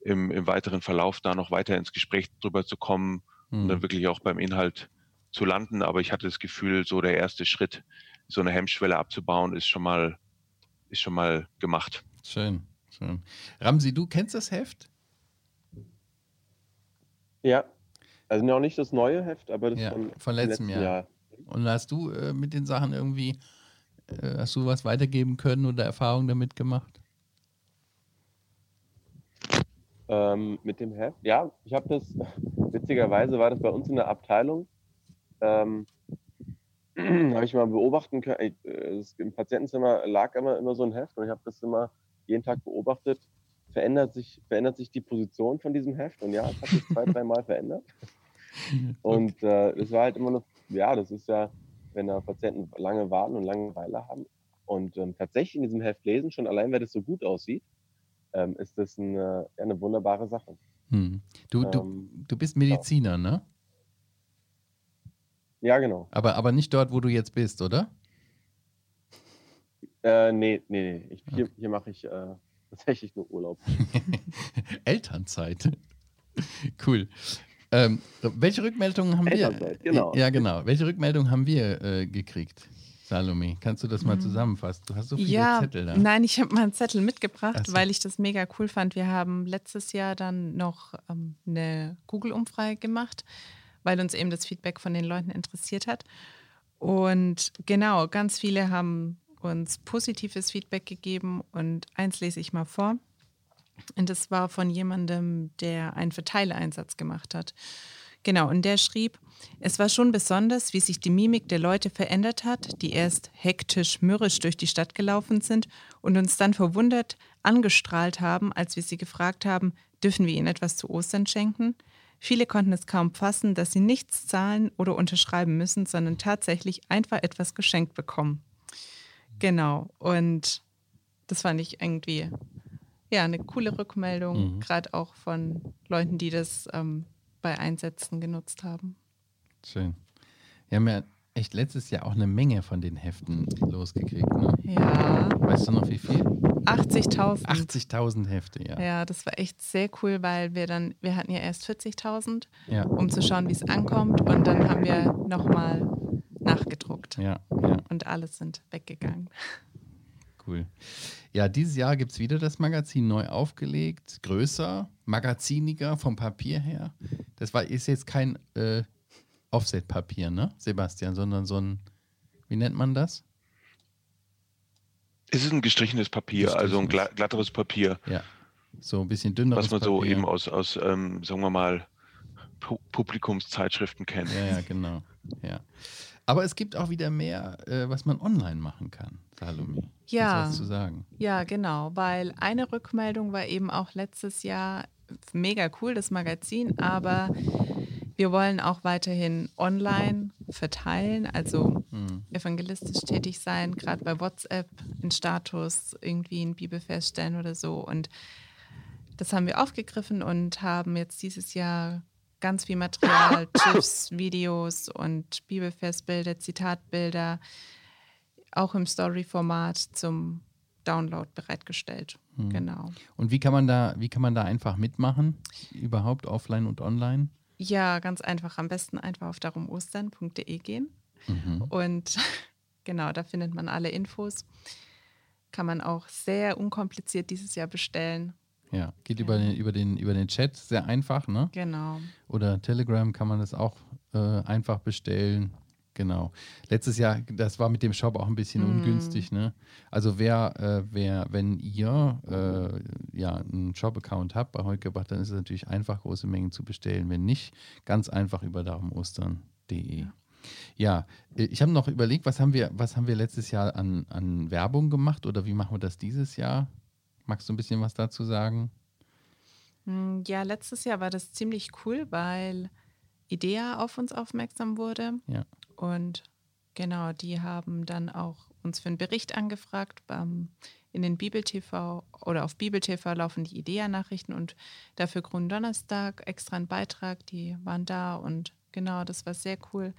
im, 0.00 0.30
im 0.30 0.46
weiteren 0.46 0.82
Verlauf 0.82 1.20
da 1.20 1.34
noch 1.34 1.50
weiter 1.50 1.76
ins 1.76 1.92
Gespräch 1.92 2.28
drüber 2.40 2.64
zu 2.66 2.76
kommen 2.76 3.22
und 3.60 3.68
dann 3.68 3.82
Hm. 3.82 3.82
wirklich 3.82 4.08
auch 4.08 4.20
beim 4.20 4.38
Inhalt 4.38 4.90
zu 5.32 5.44
landen. 5.44 5.82
Aber 5.82 6.00
ich 6.00 6.12
hatte 6.12 6.26
das 6.26 6.38
Gefühl, 6.38 6.84
so 6.86 7.00
der 7.00 7.16
erste 7.16 7.46
Schritt, 7.46 7.82
so 8.32 8.40
eine 8.40 8.50
Hemmschwelle 8.50 8.96
abzubauen, 8.96 9.54
ist 9.54 9.66
schon 9.66 9.82
mal, 9.82 10.18
ist 10.88 11.00
schon 11.00 11.14
mal 11.14 11.46
gemacht. 11.58 12.04
Schön, 12.24 12.62
schön. 12.90 13.22
Ramsi, 13.60 13.92
du 13.92 14.06
kennst 14.06 14.34
das 14.34 14.50
Heft? 14.50 14.88
Ja, 17.42 17.64
also 18.28 18.44
noch 18.44 18.60
nicht 18.60 18.78
das 18.78 18.92
neue 18.92 19.22
Heft, 19.22 19.50
aber 19.50 19.70
das 19.70 19.80
Ja, 19.80 19.90
von, 19.90 20.10
von 20.10 20.18
vom 20.18 20.34
letztem 20.34 20.68
Jahr. 20.68 21.06
Und 21.46 21.66
hast 21.66 21.90
du 21.90 22.10
äh, 22.10 22.32
mit 22.32 22.54
den 22.54 22.66
Sachen 22.66 22.92
irgendwie, 22.92 23.38
äh, 24.06 24.38
hast 24.38 24.56
du 24.56 24.64
was 24.64 24.84
weitergeben 24.84 25.36
können 25.36 25.66
oder 25.66 25.84
Erfahrungen 25.84 26.28
damit 26.28 26.56
gemacht? 26.56 27.00
Ähm, 30.08 30.58
mit 30.62 30.78
dem 30.80 30.92
Heft? 30.92 31.16
Ja, 31.22 31.50
ich 31.64 31.72
habe 31.72 31.88
das, 31.88 32.04
witzigerweise 32.72 33.38
war 33.38 33.50
das 33.50 33.60
bei 33.60 33.70
uns 33.70 33.88
in 33.88 33.96
der 33.96 34.08
Abteilung, 34.08 34.68
ähm, 35.40 35.86
habe 36.98 37.44
ich 37.44 37.54
mal 37.54 37.66
beobachten 37.66 38.20
können, 38.20 38.54
ich, 38.64 38.70
äh, 38.70 39.02
im 39.18 39.32
Patientenzimmer 39.32 40.06
lag 40.06 40.34
immer, 40.34 40.58
immer 40.58 40.74
so 40.74 40.82
ein 40.82 40.92
Heft 40.92 41.16
und 41.16 41.24
ich 41.24 41.30
habe 41.30 41.40
das 41.44 41.62
immer 41.62 41.90
jeden 42.26 42.42
Tag 42.42 42.62
beobachtet, 42.64 43.18
verändert 43.72 44.12
sich, 44.14 44.40
verändert 44.48 44.76
sich 44.76 44.90
die 44.90 45.00
Position 45.00 45.58
von 45.58 45.72
diesem 45.72 45.96
Heft 45.96 46.22
und 46.22 46.32
ja, 46.32 46.48
es 46.48 46.60
hat 46.60 46.68
sich 46.68 46.86
zwei, 46.86 47.04
dreimal 47.06 47.42
verändert. 47.44 47.82
Und 49.00 49.42
äh, 49.42 49.74
das 49.74 49.90
war 49.90 50.02
halt 50.02 50.16
immer 50.16 50.30
noch, 50.30 50.44
ja, 50.68 50.94
das 50.94 51.10
ist 51.10 51.28
ja, 51.28 51.50
wenn 51.94 52.08
da 52.08 52.20
Patienten 52.20 52.70
lange 52.76 53.10
warten 53.10 53.36
und 53.36 53.44
Langeweile 53.44 54.06
haben 54.08 54.26
und 54.66 54.96
ähm, 54.96 55.14
tatsächlich 55.16 55.56
in 55.56 55.62
diesem 55.62 55.80
Heft 55.80 56.04
lesen, 56.04 56.30
schon 56.30 56.46
allein, 56.46 56.70
weil 56.72 56.80
das 56.80 56.92
so 56.92 57.00
gut 57.00 57.24
aussieht, 57.24 57.62
ähm, 58.34 58.56
ist 58.56 58.76
das 58.78 58.98
eine, 58.98 59.48
ja, 59.56 59.62
eine 59.62 59.80
wunderbare 59.80 60.28
Sache. 60.28 60.56
Hm. 60.90 61.22
Du, 61.50 61.64
du, 61.64 61.80
Ähm, 61.80 62.24
du 62.28 62.36
bist 62.36 62.56
Mediziner, 62.56 63.16
ne? 63.16 63.42
Ja, 65.62 65.78
genau. 65.78 66.06
Aber, 66.10 66.34
aber 66.36 66.52
nicht 66.52 66.74
dort, 66.74 66.92
wo 66.92 67.00
du 67.00 67.08
jetzt 67.08 67.34
bist, 67.34 67.62
oder? 67.62 67.90
Äh, 70.02 70.32
nee, 70.32 70.62
nee, 70.68 70.98
nee. 70.98 71.06
Ich, 71.14 71.22
hier, 71.34 71.48
hier 71.56 71.68
mache 71.68 71.90
ich 71.90 72.04
äh, 72.04 72.10
tatsächlich 72.70 73.14
nur 73.16 73.30
Urlaub. 73.30 73.58
Elternzeit. 74.84 75.70
cool. 76.86 77.08
Ähm, 77.70 78.02
welche 78.22 78.62
Rückmeldungen 78.62 79.16
haben 79.16 79.26
wir? 79.26 79.32
Elternzeit, 79.32 79.82
genau. 79.82 80.12
Ja, 80.14 80.30
genau. 80.30 80.66
Welche 80.66 80.86
Rückmeldungen 80.86 81.30
haben 81.30 81.46
wir 81.46 81.80
äh, 81.82 82.06
gekriegt? 82.06 82.68
Salome, 83.04 83.56
kannst 83.60 83.82
du 83.82 83.88
das 83.88 84.04
mal 84.04 84.16
Mhm. 84.16 84.20
zusammenfassen? 84.22 84.84
Du 84.86 84.94
hast 84.94 85.08
so 85.10 85.16
viele 85.16 85.28
ja, 85.28 85.60
Zettel 85.60 85.84
da. 85.86 85.96
nein, 85.96 86.24
ich 86.24 86.40
habe 86.40 86.54
mal 86.54 86.62
einen 86.62 86.72
Zettel 86.72 87.02
mitgebracht, 87.02 87.56
Ach 87.60 87.66
so. 87.66 87.74
weil 87.74 87.90
ich 87.90 87.98
das 88.00 88.18
mega 88.18 88.46
cool 88.58 88.68
fand. 88.68 88.94
Wir 88.94 89.06
haben 89.06 89.44
letztes 89.44 89.92
Jahr 89.92 90.16
dann 90.16 90.56
noch 90.56 90.94
ähm, 91.10 91.34
eine 91.46 91.96
Google-Umfrage 92.06 92.76
gemacht, 92.76 93.24
weil 93.82 94.00
uns 94.00 94.14
eben 94.14 94.30
das 94.30 94.46
Feedback 94.46 94.80
von 94.80 94.94
den 94.94 95.04
Leuten 95.04 95.30
interessiert 95.30 95.86
hat. 95.86 96.04
Und 96.78 97.52
genau, 97.66 98.08
ganz 98.08 98.38
viele 98.38 98.70
haben 98.70 99.20
uns 99.40 99.78
positives 99.78 100.50
Feedback 100.50 100.86
gegeben 100.86 101.42
und 101.52 101.86
eins 101.94 102.20
lese 102.20 102.40
ich 102.40 102.52
mal 102.52 102.64
vor. 102.64 102.96
Und 103.96 104.10
das 104.10 104.30
war 104.30 104.48
von 104.48 104.70
jemandem, 104.70 105.50
der 105.60 105.96
einen 105.96 106.12
Verteilereinsatz 106.12 106.96
gemacht 106.96 107.34
hat. 107.34 107.54
Genau, 108.24 108.48
und 108.48 108.62
der 108.62 108.76
schrieb, 108.76 109.18
es 109.58 109.80
war 109.80 109.88
schon 109.88 110.12
besonders, 110.12 110.72
wie 110.72 110.80
sich 110.80 111.00
die 111.00 111.10
Mimik 111.10 111.48
der 111.48 111.58
Leute 111.58 111.90
verändert 111.90 112.44
hat, 112.44 112.80
die 112.80 112.92
erst 112.92 113.30
hektisch, 113.34 114.00
mürrisch 114.00 114.38
durch 114.38 114.56
die 114.56 114.68
Stadt 114.68 114.94
gelaufen 114.94 115.40
sind 115.40 115.66
und 116.00 116.16
uns 116.16 116.36
dann 116.36 116.54
verwundert 116.54 117.16
angestrahlt 117.42 118.20
haben, 118.20 118.52
als 118.52 118.76
wir 118.76 118.82
sie 118.84 118.96
gefragt 118.96 119.44
haben, 119.44 119.72
dürfen 120.04 120.26
wir 120.26 120.34
ihnen 120.34 120.46
etwas 120.46 120.76
zu 120.76 120.88
Ostern 120.88 121.26
schenken? 121.26 121.74
Viele 122.24 122.46
konnten 122.46 122.72
es 122.72 122.86
kaum 122.86 123.12
fassen, 123.14 123.56
dass 123.56 123.72
sie 123.72 123.80
nichts 123.80 124.28
zahlen 124.28 124.70
oder 124.76 124.94
unterschreiben 124.94 125.56
müssen, 125.56 125.86
sondern 125.86 126.18
tatsächlich 126.18 126.82
einfach 126.88 127.18
etwas 127.20 127.56
geschenkt 127.56 127.94
bekommen. 127.94 128.44
Genau. 129.40 129.88
Und 129.98 130.62
das 131.26 131.42
fand 131.42 131.60
ich 131.60 131.82
irgendwie 131.82 132.30
ja 133.10 133.24
eine 133.24 133.40
coole 133.40 133.76
Rückmeldung, 133.76 134.54
Mhm. 134.54 134.60
gerade 134.60 134.94
auch 134.94 135.16
von 135.16 135.62
Leuten, 135.88 136.16
die 136.16 136.30
das 136.30 136.68
ähm, 136.72 137.06
bei 137.42 137.58
Einsätzen 137.58 138.20
genutzt 138.20 138.62
haben. 138.62 138.94
Schön. 139.66 139.96
Wir 140.68 140.76
haben 140.76 140.86
ja 140.86 141.02
echt 141.34 141.54
letztes 141.54 141.90
Jahr 141.90 142.06
auch 142.06 142.12
eine 142.12 142.28
Menge 142.28 142.62
von 142.62 142.80
den 142.80 142.94
Heften 142.94 143.46
losgekriegt. 143.58 144.32
Ne? 144.32 144.54
Ja, 144.62 145.28
Weißt 145.40 145.66
du 145.66 145.72
noch 145.72 145.88
wie 145.88 145.98
viel? 145.98 146.24
80.000. 146.64 147.44
80.000 147.44 148.26
Hefte, 148.28 148.66
ja. 148.66 148.80
Ja, 148.80 149.04
das 149.04 149.26
war 149.26 149.38
echt 149.38 149.60
sehr 149.62 149.88
cool, 150.02 150.22
weil 150.22 150.54
wir 150.54 150.66
dann, 150.66 150.94
wir 151.00 151.16
hatten 151.16 151.32
ja 151.32 151.40
erst 151.40 151.68
40.000, 151.68 152.44
Ja, 152.68 152.84
um 152.84 153.10
zu 153.10 153.22
schauen, 153.22 153.48
wie 153.48 153.52
es 153.52 153.62
ankommt. 153.62 154.20
Und 154.20 154.46
dann 154.46 154.68
haben 154.68 154.84
wir 154.84 155.12
nochmal 155.12 155.82
nachgedruckt. 156.40 157.18
ja, 157.18 157.40
ja, 157.50 157.76
Und 157.88 158.06
alles 158.06 158.36
sind 158.38 158.62
weggegangen. 158.70 159.28
cool. 160.46 160.66
Ja, 161.32 161.48
dieses 161.48 161.76
Jahr 161.76 161.96
gibt 161.96 162.12
es 162.12 162.18
wieder 162.18 162.38
das 162.38 162.58
Magazin 162.58 163.06
neu 163.08 163.26
aufgelegt, 163.26 164.20
größer, 164.22 164.88
magaziniger 165.04 165.96
vom 165.96 166.16
Papier 166.16 166.58
her. 166.60 166.92
Das 167.36 167.54
war, 167.54 167.64
ist 167.64 167.86
jetzt 167.86 168.06
kein 168.06 168.38
äh, 168.54 168.82
Offset-Papier, 169.50 170.30
ne, 170.30 170.52
Sebastian, 170.58 171.14
sondern 171.14 171.46
so 171.46 171.60
ein, 171.60 171.78
wie 172.48 172.56
nennt 172.56 172.74
man 172.76 172.94
das? 172.94 173.24
Es 175.34 175.44
ist 175.44 175.52
ein 175.52 175.62
gestrichenes 175.62 176.08
Papier, 176.08 176.54
also 176.56 176.78
ein 176.78 176.88
gla- 176.88 177.12
glatteres 177.14 177.50
Papier, 177.50 177.98
Ja, 178.06 178.22
so 178.80 179.00
ein 179.00 179.08
bisschen 179.08 179.34
dünneres 179.34 179.64
was 179.64 179.70
man 179.70 179.80
so 179.80 179.98
Papier. 179.98 180.12
eben 180.12 180.24
aus, 180.26 180.46
aus 180.46 180.78
ähm, 180.82 181.24
sagen 181.24 181.40
wir 181.40 181.50
mal, 181.50 181.86
Pu 182.60 182.78
Publikumszeitschriften 182.92 184.06
kennt. 184.06 184.30
Ja, 184.34 184.44
ja, 184.56 184.60
genau. 184.60 185.02
Ja. 185.42 185.60
Aber 186.26 186.44
es 186.44 186.54
gibt 186.54 186.76
auch 186.76 186.90
wieder 186.90 187.10
mehr, 187.10 187.56
äh, 187.66 187.88
was 187.88 188.04
man 188.04 188.20
online 188.20 188.56
machen 188.56 188.90
kann, 188.90 189.18
Salome. 189.40 189.82
Ja. 190.06 190.46
Was 190.48 190.56
zu 190.58 190.64
sagen. 190.64 191.04
Ja, 191.18 191.44
genau, 191.44 191.90
weil 191.94 192.34
eine 192.38 192.70
Rückmeldung 192.70 193.32
war 193.32 193.46
eben 193.46 193.70
auch 193.70 193.94
letztes 193.94 194.42
Jahr 194.42 194.84
mega 195.32 195.68
cool, 195.80 195.94
das 195.94 196.10
Magazin, 196.10 196.78
aber 196.78 197.30
wir 198.22 198.30
wollen 198.30 198.60
auch 198.60 198.84
weiterhin 198.84 199.50
online 199.56 200.30
verteilen, 200.48 201.26
also 201.26 201.84
Hm. 201.90 202.22
evangelistisch 202.30 203.02
tätig 203.02 203.40
sein, 203.40 203.74
gerade 203.74 204.04
bei 204.04 204.20
WhatsApp, 204.20 204.68
in 205.02 205.10
Status 205.10 205.96
irgendwie 206.00 206.40
ein 206.44 206.54
Bibelfest 206.54 207.08
stellen 207.08 207.34
oder 207.34 207.56
so. 207.56 207.84
Und 207.84 208.08
das 209.16 209.32
haben 209.32 209.48
wir 209.48 209.60
aufgegriffen 209.60 210.22
und 210.22 210.62
haben 210.62 210.96
jetzt 210.96 211.20
dieses 211.20 211.54
Jahr 211.54 212.02
ganz 212.38 212.66
viel 212.66 212.76
Material, 212.76 213.48
Tipps, 213.64 214.12
Videos 214.12 214.88
und 214.88 215.44
Bibelfestbilder, 215.48 216.38
Zitatbilder, 216.38 217.40
auch 218.52 218.76
im 218.76 218.86
Story-Format 218.86 219.78
zum 219.78 220.42
Download 220.84 221.28
bereitgestellt. 221.34 222.20
Hm. 222.36 222.50
Genau. 222.50 222.92
Und 223.16 223.32
wie 223.32 223.40
kann 223.40 223.52
man 223.52 223.66
da, 223.66 223.96
wie 223.98 224.08
kann 224.08 224.22
man 224.22 224.36
da 224.36 224.42
einfach 224.44 224.76
mitmachen? 224.76 225.38
Überhaupt 225.72 226.26
offline 226.26 226.66
und 226.68 226.80
online? 226.80 227.30
Ja, 227.62 228.00
ganz 228.00 228.20
einfach. 228.20 228.58
Am 228.58 228.68
besten 228.68 228.98
einfach 228.98 229.28
auf 229.28 229.38
darumostern.de 229.38 230.58
gehen. 230.58 230.88
Mhm. 231.28 231.62
Und 231.68 232.16
genau, 232.84 233.12
da 233.12 233.22
findet 233.22 233.54
man 233.54 233.68
alle 233.68 233.88
Infos. 233.90 234.44
Kann 235.52 235.66
man 235.66 235.80
auch 235.80 236.08
sehr 236.08 236.58
unkompliziert 236.58 237.30
dieses 237.30 237.54
Jahr 237.54 237.68
bestellen. 237.68 238.32
Ja, 238.72 238.94
geht 239.04 239.20
über 239.20 239.36
den, 239.38 239.54
über, 239.54 239.70
den, 239.70 239.98
über 239.98 240.14
den 240.14 240.28
Chat, 240.28 240.56
sehr 240.56 240.86
einfach, 240.86 241.28
ne? 241.28 241.50
Genau. 241.52 242.00
Oder 242.26 242.60
Telegram 242.62 243.12
kann 243.12 243.28
man 243.28 243.38
das 243.38 243.52
auch 243.52 243.76
äh, 244.14 244.18
einfach 244.18 244.78
bestellen. 244.80 245.52
Genau. 245.94 246.32
Letztes 246.70 246.96
Jahr, 246.96 247.20
das 247.30 247.58
war 247.58 247.68
mit 247.68 247.82
dem 247.82 247.92
Shop 247.92 248.16
auch 248.16 248.26
ein 248.26 248.34
bisschen 248.34 248.64
Mm. 248.64 248.70
ungünstig, 248.78 249.30
ne? 249.30 249.52
Also 249.90 250.18
wer, 250.18 250.54
äh, 250.58 250.84
wer, 250.90 251.26
wenn 251.30 251.58
ihr 251.58 252.18
äh, 252.26 253.18
ja 253.18 253.34
einen 253.36 253.74
Shop-Account 253.74 254.34
habt 254.34 254.52
bei 254.52 254.64
Heugebracht, 254.64 255.10
dann 255.10 255.20
ist 255.20 255.28
es 255.28 255.34
natürlich 255.34 255.68
einfach, 255.68 256.00
große 256.00 256.26
Mengen 256.26 256.50
zu 256.50 256.64
bestellen. 256.64 257.10
Wenn 257.10 257.24
nicht, 257.26 257.52
ganz 257.84 258.08
einfach 258.08 258.42
über 258.42 258.64
darumostern.de. 258.64 260.06
Ja, 260.76 261.06
äh, 261.36 261.44
ich 261.44 261.60
habe 261.60 261.72
noch 261.72 261.88
überlegt, 261.88 262.24
was 262.24 262.40
haben 262.40 262.54
wir, 262.54 262.70
was 262.72 262.96
haben 262.96 263.06
wir 263.06 263.14
letztes 263.14 263.50
Jahr 263.50 263.76
an, 263.76 264.06
an 264.08 264.50
Werbung 264.50 264.88
gemacht 264.88 265.26
oder 265.26 265.44
wie 265.44 265.54
machen 265.54 265.74
wir 265.74 265.78
das 265.78 265.98
dieses 265.98 266.36
Jahr? 266.36 266.68
Magst 267.26 267.48
du 267.48 267.52
ein 267.52 267.56
bisschen 267.56 267.80
was 267.82 267.92
dazu 267.94 268.24
sagen? 268.24 268.70
Mm, 269.84 270.20
Ja, 270.26 270.42
letztes 270.42 270.84
Jahr 270.84 271.00
war 271.00 271.10
das 271.10 271.32
ziemlich 271.32 271.68
cool, 271.84 272.06
weil 272.10 272.70
IDEA 273.30 273.78
auf 273.78 273.98
uns 273.98 274.12
aufmerksam 274.12 274.76
wurde. 274.76 275.14
Ja. 275.26 275.44
Und 275.82 276.22
genau, 276.74 277.12
die 277.12 277.40
haben 277.40 277.86
dann 277.86 278.08
auch 278.08 278.36
uns 278.62 278.78
für 278.78 278.86
einen 278.88 278.98
Bericht 278.98 279.36
angefragt. 279.36 280.06
Beim, 280.06 280.50
in 280.92 281.02
den 281.02 281.16
Bibel-TV 281.16 282.04
oder 282.24 282.44
auf 282.44 282.54
Bibel-TV 282.54 283.14
laufen 283.14 283.42
die 283.42 283.58
IDEA-Nachrichten 283.58 284.32
und 284.32 284.54
dafür 284.94 285.22
Gründonnerstag 285.22 286.22
extra 286.26 286.54
einen 286.54 286.68
Beitrag. 286.68 287.26
Die 287.26 287.56
waren 287.64 287.84
da 287.84 288.14
und 288.14 288.52
genau, 288.70 289.02
das 289.02 289.26
war 289.26 289.34
sehr 289.34 289.58
cool. 289.72 289.92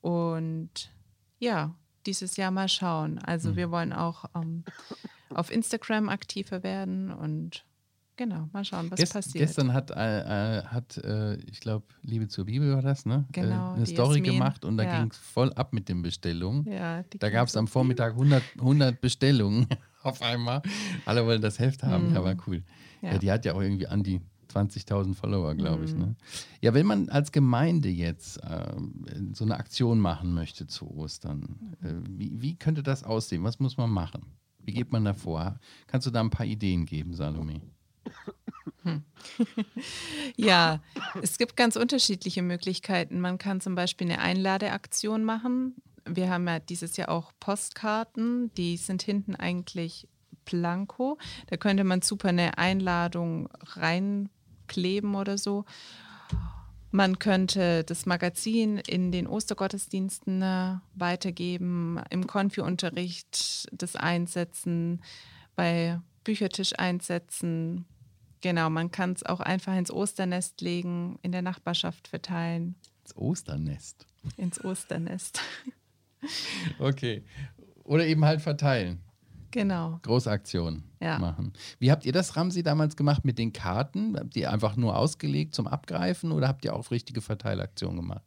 Und 0.00 0.90
ja, 1.38 1.74
dieses 2.06 2.38
Jahr 2.38 2.50
mal 2.50 2.68
schauen. 2.68 3.18
Also 3.18 3.50
Mhm. 3.50 3.56
wir 3.56 3.70
wollen 3.70 3.92
auch 3.92 4.24
ähm, 4.34 4.64
auf 5.34 5.50
Instagram 5.50 6.08
aktiver 6.08 6.62
werden 6.62 7.12
und 7.12 7.66
genau, 8.24 8.48
mal 8.52 8.64
schauen, 8.64 8.90
was 8.90 8.98
Gest- 9.00 9.12
passiert. 9.14 9.46
Gestern 9.46 9.72
hat, 9.72 9.90
äh, 9.90 10.58
äh, 10.58 10.62
hat 10.64 10.96
äh, 10.98 11.36
ich 11.50 11.60
glaube, 11.60 11.86
Liebe 12.02 12.28
zur 12.28 12.44
Bibel 12.44 12.72
war 12.74 12.82
das, 12.82 13.06
ne? 13.06 13.24
Genau, 13.32 13.72
äh, 13.72 13.76
eine 13.76 13.86
Story 13.86 14.18
Jasmin. 14.18 14.32
gemacht 14.32 14.64
und 14.64 14.76
da 14.76 14.84
Ja. 14.84 15.00
ging 15.00 15.10
es 15.10 15.16
voll 15.16 15.52
ab 15.54 15.72
mit 15.72 15.88
den 15.88 16.02
Bestellungen. 16.02 16.64
ja, 16.70 17.02
Da 17.18 17.30
gab 17.30 17.48
es 17.48 17.56
am. 17.56 17.66
Vormittag 17.66 18.12
100, 18.12 18.42
100 18.58 19.00
Bestellungen 19.00 19.66
auf 20.02 20.20
einmal. 20.22 20.60
Alle 21.06 21.24
wollen 21.26 21.40
das 21.42 21.58
Heft 21.58 21.82
haben, 21.82 22.12
ja, 22.14 22.20
Mhm. 22.20 22.24
war 22.24 22.36
cool. 22.46 22.62
Ja. 23.02 23.12
Ja. 23.12 23.18
die 23.18 23.30
hat 23.32 23.44
ja 23.46 23.54
auch 23.54 23.62
irgendwie 23.62 23.86
an 23.86 24.02
die 24.02 24.20
20.000 24.52 25.14
Follower, 25.14 25.54
glaube 25.54 25.84
ich. 25.84 25.92
Mhm. 25.94 26.00
Ne? 26.00 26.16
Ja, 26.60 26.74
wenn 26.74 26.84
man 26.86 27.08
als 27.08 27.30
Gemeinde 27.32 27.88
jetzt 27.88 28.40
ähm, 28.48 29.04
so 29.32 29.44
eine 29.44 29.56
Aktion 29.56 30.00
machen 30.00 30.34
möchte 30.34 30.66
zu 30.66 30.90
Ostern, 30.90 31.56
äh, 31.82 31.94
wie, 32.18 32.32
wie 32.42 32.56
könnte 32.56 32.82
das 32.82 33.04
aussehen? 33.04 33.44
Was 33.44 33.60
muss 33.60 33.76
man 33.76 33.90
machen? 33.90 34.22
Wie 34.62 34.72
geht 34.72 34.92
man 34.92 35.04
da 35.04 35.14
vor? 35.14 35.58
Kannst 35.86 36.06
du 36.06 36.10
da 36.10 36.20
ein 36.20 36.30
paar 36.30 36.44
Ideen 36.46 36.84
geben, 36.84 37.14
Salome? 37.14 37.60
Ja, 40.36 40.80
es 41.22 41.38
gibt 41.38 41.56
ganz 41.56 41.76
unterschiedliche 41.76 42.42
Möglichkeiten. 42.42 43.20
Man 43.20 43.38
kann 43.38 43.60
zum 43.60 43.74
Beispiel 43.74 44.10
eine 44.10 44.20
Einladeaktion 44.20 45.24
machen. 45.24 45.74
Wir 46.06 46.30
haben 46.30 46.46
ja 46.48 46.58
dieses 46.58 46.96
Jahr 46.96 47.10
auch 47.10 47.32
Postkarten, 47.40 48.52
die 48.54 48.76
sind 48.76 49.02
hinten 49.02 49.36
eigentlich 49.36 50.08
blanko. 50.44 51.18
Da 51.48 51.56
könnte 51.56 51.84
man 51.84 52.02
super 52.02 52.30
eine 52.30 52.58
Einladung 52.58 53.48
reinkleben 53.76 55.14
oder 55.14 55.38
so. 55.38 55.64
Man 56.92 57.20
könnte 57.20 57.84
das 57.84 58.04
Magazin 58.04 58.78
in 58.78 59.12
den 59.12 59.28
Ostergottesdiensten 59.28 60.42
äh, 60.42 60.76
weitergeben, 60.94 62.00
im 62.10 62.26
Konfi-Unterricht 62.26 63.68
das 63.70 63.94
einsetzen, 63.94 65.00
bei 65.54 66.00
Büchertisch 66.24 66.76
einsetzen. 66.76 67.84
Genau, 68.42 68.70
man 68.70 68.90
kann 68.90 69.12
es 69.12 69.24
auch 69.26 69.40
einfach 69.40 69.76
ins 69.76 69.90
Osternest 69.90 70.60
legen, 70.60 71.18
in 71.22 71.32
der 71.32 71.42
Nachbarschaft 71.42 72.08
verteilen, 72.08 72.74
Das 73.04 73.16
Osternest. 73.16 74.06
ins 74.36 74.62
Osternest. 74.64 75.40
Okay. 76.78 77.24
Oder 77.84 78.06
eben 78.06 78.22
halt 78.26 78.42
verteilen. 78.42 79.00
Genau. 79.52 79.98
Großaktion 80.02 80.84
Ja. 81.00 81.18
machen. 81.18 81.54
Wie 81.78 81.90
habt 81.90 82.04
ihr 82.04 82.12
das, 82.12 82.36
Ramsi, 82.36 82.62
damals 82.62 82.94
gemacht 82.94 83.24
mit 83.24 83.38
den 83.38 83.54
Karten? 83.54 84.14
Habt 84.18 84.36
ihr 84.36 84.52
einfach 84.52 84.76
nur 84.76 84.96
ausgelegt 84.98 85.54
zum 85.54 85.66
Abgreifen 85.66 86.30
oder 86.30 86.46
habt 86.46 86.64
ihr 86.66 86.74
auch 86.76 86.90
richtige 86.90 87.22
Verteilaktionen 87.22 87.96
gemacht? 87.96 88.22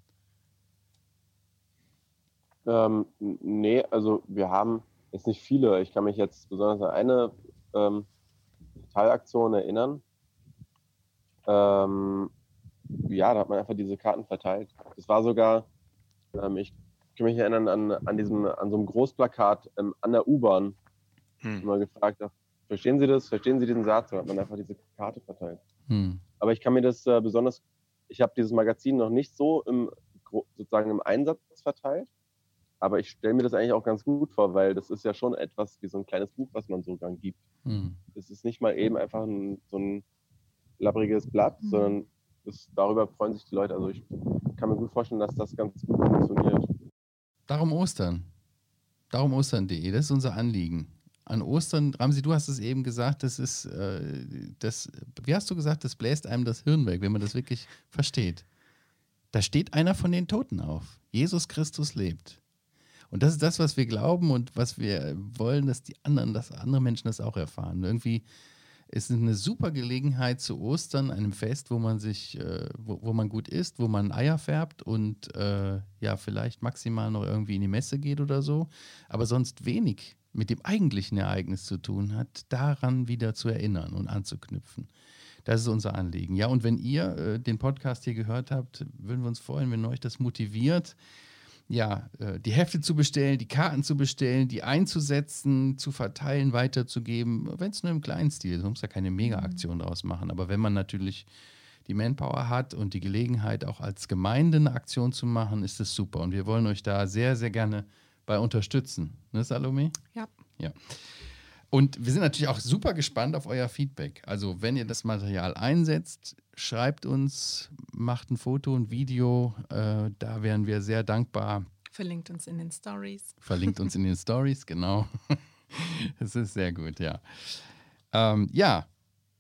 Ähm, 2.65 3.05
nee, 3.19 3.83
also 3.91 4.23
wir 4.27 4.49
haben 4.49 4.81
jetzt 5.11 5.27
nicht 5.27 5.41
viele. 5.41 5.81
Ich 5.81 5.93
kann 5.93 6.05
mich 6.05 6.17
jetzt 6.17 6.49
besonders 6.49 6.81
an 6.89 6.95
eine 6.95 7.31
ähm, 7.75 8.05
Teilaktion 8.93 9.53
erinnern. 9.53 10.01
Ähm, 11.47 12.29
ja, 13.09 13.33
da 13.33 13.41
hat 13.41 13.49
man 13.49 13.59
einfach 13.59 13.75
diese 13.75 13.97
Karten 13.97 14.25
verteilt. 14.25 14.73
Das 14.95 15.07
war 15.09 15.23
sogar, 15.23 15.65
ähm, 16.33 16.57
ich 16.57 16.73
kann 17.17 17.25
mich 17.25 17.37
erinnern 17.37 17.67
an, 17.67 17.91
an 17.91 18.17
diesem, 18.17 18.45
an 18.45 18.69
so 18.69 18.77
einem 18.77 18.85
Großplakat 18.85 19.69
ähm, 19.77 19.93
an 20.01 20.11
der 20.11 20.27
U-Bahn, 20.27 20.75
Hm. 21.39 21.61
immer 21.61 21.77
gefragt, 21.77 22.21
verstehen 22.67 22.99
Sie 22.99 23.07
das? 23.07 23.27
Verstehen 23.27 23.59
Sie 23.59 23.65
diesen 23.65 23.83
Satz? 23.83 24.11
Da 24.11 24.17
hat 24.19 24.27
man 24.27 24.39
einfach 24.39 24.55
diese 24.55 24.77
Karte 24.95 25.19
verteilt. 25.19 25.59
Hm. 25.87 26.19
Aber 26.39 26.53
ich 26.53 26.61
kann 26.61 26.73
mir 26.73 26.81
das 26.81 27.05
äh, 27.05 27.19
besonders, 27.19 27.61
ich 28.07 28.21
habe 28.21 28.31
dieses 28.37 28.53
Magazin 28.53 28.95
noch 28.95 29.09
nicht 29.09 29.35
so 29.35 29.61
im, 29.63 29.91
sozusagen 30.55 30.89
im 30.89 31.01
Einsatz 31.01 31.39
verteilt, 31.61 32.07
aber 32.83 32.99
ich 32.99 33.11
stelle 33.11 33.33
mir 33.33 33.43
das 33.43 33.53
eigentlich 33.53 33.71
auch 33.71 33.83
ganz 33.83 34.03
gut 34.03 34.29
vor, 34.29 34.53
weil 34.53 34.73
das 34.73 34.89
ist 34.89 35.05
ja 35.05 35.13
schon 35.13 35.33
etwas 35.35 35.81
wie 35.81 35.87
so 35.87 35.99
ein 35.99 36.05
kleines 36.05 36.29
Buch, 36.31 36.49
was 36.51 36.67
man 36.67 36.83
so 36.83 36.97
dann 36.97 37.17
gibt. 37.17 37.39
Hm. 37.63 37.95
Es 38.13 38.29
ist 38.29 38.43
nicht 38.43 38.59
mal 38.59 38.77
eben 38.77 38.97
einfach 38.97 39.23
ein, 39.23 39.61
so 39.71 39.77
ein 39.77 40.03
labbriges 40.79 41.25
Blatt, 41.31 41.63
Mhm. 41.63 41.69
sondern 41.69 42.05
das, 42.43 42.69
darüber 42.75 43.07
freuen 43.07 43.31
sich 43.35 43.45
die 43.45 43.55
Leute. 43.55 43.73
Also 43.73 43.87
ich 43.87 44.03
kann 44.57 44.67
mir 44.67 44.75
gut 44.75 44.91
vorstellen, 44.91 45.21
dass 45.21 45.33
das 45.33 45.55
ganz 45.55 45.81
gut 45.85 45.95
funktioniert. 45.97 46.67
Darum 47.47 47.71
Ostern. 47.71 48.25
darumostern.de, 49.11 49.89
das 49.91 50.05
ist 50.05 50.11
unser 50.11 50.33
Anliegen. 50.35 50.87
An 51.23 51.41
Ostern, 51.41 51.93
Ramsi, 51.93 52.21
du 52.21 52.33
hast 52.33 52.49
es 52.49 52.59
eben 52.59 52.83
gesagt, 52.83 53.23
das 53.23 53.39
ist, 53.39 53.63
äh, 53.63 54.01
das, 54.59 54.91
wie 55.23 55.33
hast 55.33 55.49
du 55.49 55.55
gesagt, 55.55 55.85
das 55.85 55.95
bläst 55.95 56.27
einem 56.27 56.43
das 56.43 56.63
Hirn 56.63 56.85
weg, 56.85 56.99
wenn 56.99 57.13
man 57.13 57.21
das 57.21 57.33
wirklich 57.33 57.65
versteht. 57.87 58.43
Da 59.31 59.41
steht 59.41 59.73
einer 59.73 59.95
von 59.95 60.11
den 60.11 60.27
Toten 60.27 60.59
auf. 60.59 60.99
Jesus 61.11 61.47
Christus 61.47 61.95
lebt. 61.95 62.42
Und 63.13 63.21
das 63.21 63.33
ist 63.33 63.43
das, 63.43 63.59
was 63.59 63.77
wir 63.77 63.85
glauben 63.85 64.31
und 64.31 64.55
was 64.55 64.79
wir 64.79 65.15
wollen, 65.15 65.67
dass 65.67 65.83
die 65.83 65.95
anderen, 66.01 66.33
dass 66.33 66.51
andere 66.51 66.81
Menschen 66.81 67.07
das 67.07 67.21
auch 67.21 67.37
erfahren. 67.37 67.83
Irgendwie 67.83 68.23
ist 68.87 69.11
es 69.11 69.15
eine 69.15 69.35
super 69.35 69.69
Gelegenheit 69.69 70.41
zu 70.41 70.59
Ostern, 70.59 71.11
einem 71.11 71.31
Fest, 71.31 71.69
wo 71.69 71.77
man 71.77 71.99
sich, 71.99 72.39
äh, 72.39 72.67
wo, 72.75 73.03
wo, 73.03 73.13
man 73.13 73.29
gut 73.29 73.47
isst, 73.49 73.77
wo 73.77 73.87
man 73.87 74.11
Eier 74.11 74.39
färbt 74.39 74.81
und 74.81 75.35
äh, 75.35 75.79
ja, 75.99 76.17
vielleicht 76.17 76.63
maximal 76.63 77.11
noch 77.11 77.23
irgendwie 77.23 77.53
in 77.53 77.61
die 77.61 77.67
Messe 77.67 77.99
geht 77.99 78.19
oder 78.19 78.41
so, 78.41 78.67
aber 79.09 79.27
sonst 79.27 79.63
wenig 79.63 80.15
mit 80.31 80.49
dem 80.49 80.61
eigentlichen 80.61 81.19
Ereignis 81.19 81.65
zu 81.65 81.77
tun 81.77 82.15
hat, 82.15 82.47
daran 82.49 83.07
wieder 83.07 83.35
zu 83.35 83.47
erinnern 83.47 83.93
und 83.93 84.07
anzuknüpfen. 84.07 84.87
Das 85.43 85.61
ist 85.61 85.67
unser 85.67 85.93
Anliegen. 85.93 86.35
Ja, 86.35 86.47
und 86.47 86.63
wenn 86.63 86.79
ihr 86.79 87.15
äh, 87.15 87.39
den 87.39 87.59
Podcast 87.59 88.05
hier 88.05 88.15
gehört 88.15 88.49
habt, 88.49 88.87
würden 88.97 89.21
wir 89.21 89.27
uns 89.27 89.39
freuen, 89.39 89.69
wenn 89.69 89.85
euch 89.85 89.99
das 89.99 90.19
motiviert, 90.19 90.95
ja, 91.67 92.09
äh, 92.19 92.39
die 92.39 92.51
Hefte 92.51 92.81
zu 92.81 92.95
bestellen, 92.95 93.37
die 93.37 93.47
Karten 93.47 93.83
zu 93.83 93.95
bestellen, 93.95 94.47
die 94.47 94.63
einzusetzen, 94.63 95.77
zu 95.77 95.91
verteilen, 95.91 96.53
weiterzugeben, 96.53 97.49
wenn 97.57 97.71
es 97.71 97.83
nur 97.83 97.91
im 97.91 98.01
kleinen 98.01 98.31
Stil 98.31 98.53
ist. 98.55 98.61
Man 98.61 98.71
muss 98.71 98.81
ja 98.81 98.87
keine 98.87 99.11
Mega-Aktion 99.11 99.79
daraus 99.79 100.03
machen. 100.03 100.29
Aber 100.29 100.49
wenn 100.49 100.59
man 100.59 100.73
natürlich 100.73 101.25
die 101.87 101.93
Manpower 101.93 102.49
hat 102.49 102.73
und 102.73 102.93
die 102.93 102.99
Gelegenheit, 102.99 103.65
auch 103.65 103.81
als 103.81 104.07
Gemeinde 104.07 104.57
eine 104.57 104.73
Aktion 104.73 105.11
zu 105.11 105.25
machen, 105.25 105.63
ist 105.63 105.79
das 105.79 105.93
super. 105.93 106.21
Und 106.21 106.31
wir 106.31 106.45
wollen 106.45 106.67
euch 106.67 106.83
da 106.83 107.07
sehr, 107.07 107.35
sehr 107.35 107.49
gerne 107.49 107.85
bei 108.25 108.39
unterstützen. 108.39 109.17
Ne, 109.31 109.43
Salome? 109.43 109.91
Ja. 110.13 110.27
Ja. 110.59 110.71
Und 111.73 112.05
wir 112.05 112.13
sind 112.13 112.21
natürlich 112.21 112.49
auch 112.49 112.59
super 112.59 112.93
gespannt 112.93 113.35
auf 113.35 113.47
euer 113.47 113.67
Feedback. 113.67 114.21
Also, 114.27 114.61
wenn 114.61 114.77
ihr 114.77 114.85
das 114.85 115.03
Material 115.03 115.55
einsetzt, 115.55 116.35
schreibt 116.53 117.03
uns, 117.03 117.71
macht 117.91 118.29
ein 118.29 118.37
Foto, 118.37 118.75
ein 118.75 118.91
Video. 118.91 119.55
Äh, 119.69 120.11
da 120.19 120.43
wären 120.43 120.67
wir 120.67 120.83
sehr 120.83 121.01
dankbar. 121.01 121.65
Verlinkt 121.91 122.29
uns 122.29 122.45
in 122.45 122.59
den 122.59 122.71
Stories. 122.71 123.33
Verlinkt 123.39 123.79
uns 123.79 123.95
in 123.95 124.03
den 124.03 124.15
Stories, 124.15 124.67
genau. 124.67 125.07
Das 126.19 126.35
ist 126.35 126.53
sehr 126.53 126.71
gut, 126.71 126.99
ja. 126.99 127.19
Ähm, 128.11 128.47
ja, 128.53 128.85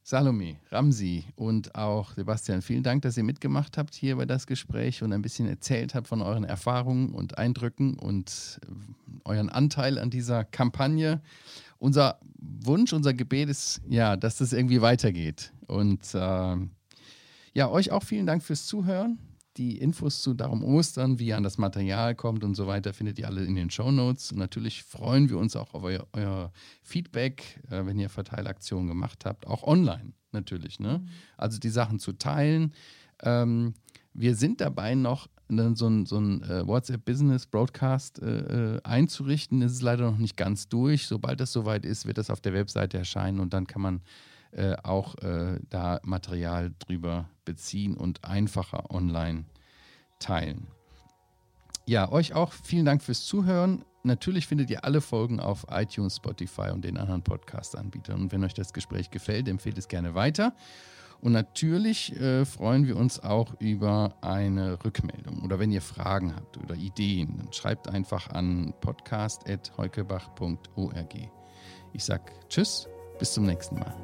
Salome, 0.01 0.57
Ramsi 0.71 1.25
und 1.35 1.75
auch 1.75 2.13
Sebastian, 2.13 2.63
vielen 2.63 2.81
Dank, 2.81 3.03
dass 3.03 3.15
ihr 3.15 3.23
mitgemacht 3.23 3.77
habt 3.77 3.93
hier 3.93 4.15
bei 4.15 4.25
das 4.25 4.47
Gespräch 4.47 5.03
und 5.03 5.13
ein 5.13 5.21
bisschen 5.21 5.47
erzählt 5.47 5.93
habt 5.93 6.07
von 6.07 6.23
euren 6.23 6.43
Erfahrungen 6.43 7.13
und 7.13 7.37
Eindrücken 7.37 7.99
und 7.99 8.59
euren 9.23 9.49
Anteil 9.49 9.99
an 9.99 10.09
dieser 10.09 10.43
Kampagne 10.43 11.21
unser 11.83 12.17
Wunsch, 12.37 12.93
unser 12.93 13.13
Gebet 13.13 13.49
ist 13.49 13.81
ja, 13.89 14.15
dass 14.15 14.37
das 14.37 14.53
irgendwie 14.53 14.81
weitergeht. 14.81 15.51
Und 15.67 16.13
äh, 16.13 16.55
ja, 17.53 17.69
euch 17.69 17.91
auch 17.91 18.03
vielen 18.03 18.25
Dank 18.25 18.41
fürs 18.41 18.65
Zuhören. 18.65 19.19
Die 19.57 19.77
Infos 19.77 20.21
zu 20.21 20.33
Darum 20.33 20.63
Ostern, 20.63 21.19
wie 21.19 21.27
ihr 21.27 21.37
an 21.37 21.43
das 21.43 21.57
Material 21.57 22.15
kommt 22.15 22.45
und 22.45 22.55
so 22.55 22.67
weiter, 22.67 22.93
findet 22.93 23.19
ihr 23.19 23.27
alle 23.27 23.43
in 23.43 23.55
den 23.55 23.69
Show 23.69 23.91
Notes. 23.91 24.31
Und 24.31 24.37
natürlich 24.37 24.81
freuen 24.83 25.29
wir 25.29 25.37
uns 25.37 25.57
auch 25.57 25.73
auf 25.73 25.83
euer, 25.83 26.07
euer 26.13 26.53
Feedback, 26.83 27.61
äh, 27.69 27.85
wenn 27.85 27.99
ihr 27.99 28.09
Verteilaktionen 28.09 28.87
gemacht 28.87 29.25
habt, 29.25 29.45
auch 29.45 29.63
online 29.63 30.13
natürlich. 30.31 30.79
Ne? 30.79 30.99
Mhm. 30.99 31.09
Also 31.35 31.59
die 31.59 31.69
Sachen 31.69 31.99
zu 31.99 32.13
teilen. 32.13 32.73
Ähm, 33.21 33.73
wir 34.13 34.35
sind 34.35 34.61
dabei 34.61 34.95
noch 34.95 35.27
dann 35.57 35.75
so 35.75 35.87
ein, 35.87 36.05
so 36.05 36.17
ein 36.19 36.43
äh, 36.43 36.65
WhatsApp-Business-Broadcast 36.67 38.21
äh, 38.21 38.75
äh, 38.75 38.81
einzurichten. 38.83 39.61
Das 39.61 39.71
ist 39.71 39.81
leider 39.81 40.09
noch 40.09 40.17
nicht 40.17 40.37
ganz 40.37 40.67
durch. 40.69 41.07
Sobald 41.07 41.39
das 41.39 41.51
soweit 41.51 41.85
ist, 41.85 42.05
wird 42.05 42.17
das 42.17 42.29
auf 42.29 42.41
der 42.41 42.53
Webseite 42.53 42.97
erscheinen 42.97 43.39
und 43.39 43.53
dann 43.53 43.67
kann 43.67 43.81
man 43.81 44.01
äh, 44.51 44.75
auch 44.83 45.15
äh, 45.19 45.59
da 45.69 45.99
Material 46.03 46.71
drüber 46.79 47.29
beziehen 47.45 47.97
und 47.97 48.23
einfacher 48.23 48.91
online 48.91 49.45
teilen. 50.19 50.67
Ja, 51.85 52.11
euch 52.11 52.33
auch 52.33 52.53
vielen 52.53 52.85
Dank 52.85 53.01
fürs 53.01 53.25
Zuhören. 53.25 53.83
Natürlich 54.03 54.47
findet 54.47 54.69
ihr 54.69 54.83
alle 54.85 55.01
Folgen 55.01 55.39
auf 55.39 55.65
iTunes, 55.69 56.17
Spotify 56.17 56.69
und 56.71 56.85
den 56.85 56.97
anderen 56.97 57.23
Podcast-Anbietern. 57.23 58.21
Und 58.21 58.31
wenn 58.31 58.43
euch 58.43 58.53
das 58.53 58.73
Gespräch 58.73 59.09
gefällt, 59.11 59.47
empfehlt 59.47 59.77
es 59.77 59.87
gerne 59.87 60.13
weiter. 60.13 60.53
Und 61.23 61.31
natürlich 61.31 62.19
äh, 62.19 62.43
freuen 62.43 62.85
wir 62.85 62.97
uns 62.97 63.23
auch 63.23 63.53
über 63.61 64.17
eine 64.19 64.83
Rückmeldung. 64.83 65.41
Oder 65.43 65.57
wenn 65.57 65.71
ihr 65.71 65.81
Fragen 65.81 66.35
habt 66.35 66.57
oder 66.57 66.75
Ideen, 66.75 67.37
dann 67.37 67.53
schreibt 67.53 67.87
einfach 67.87 68.29
an 68.29 68.73
podcast.heukebach.org. 68.81 71.15
Ich 71.93 72.03
sage 72.03 72.33
Tschüss, 72.49 72.89
bis 73.19 73.31
zum 73.31 73.45
nächsten 73.45 73.79
Mal. 73.79 73.95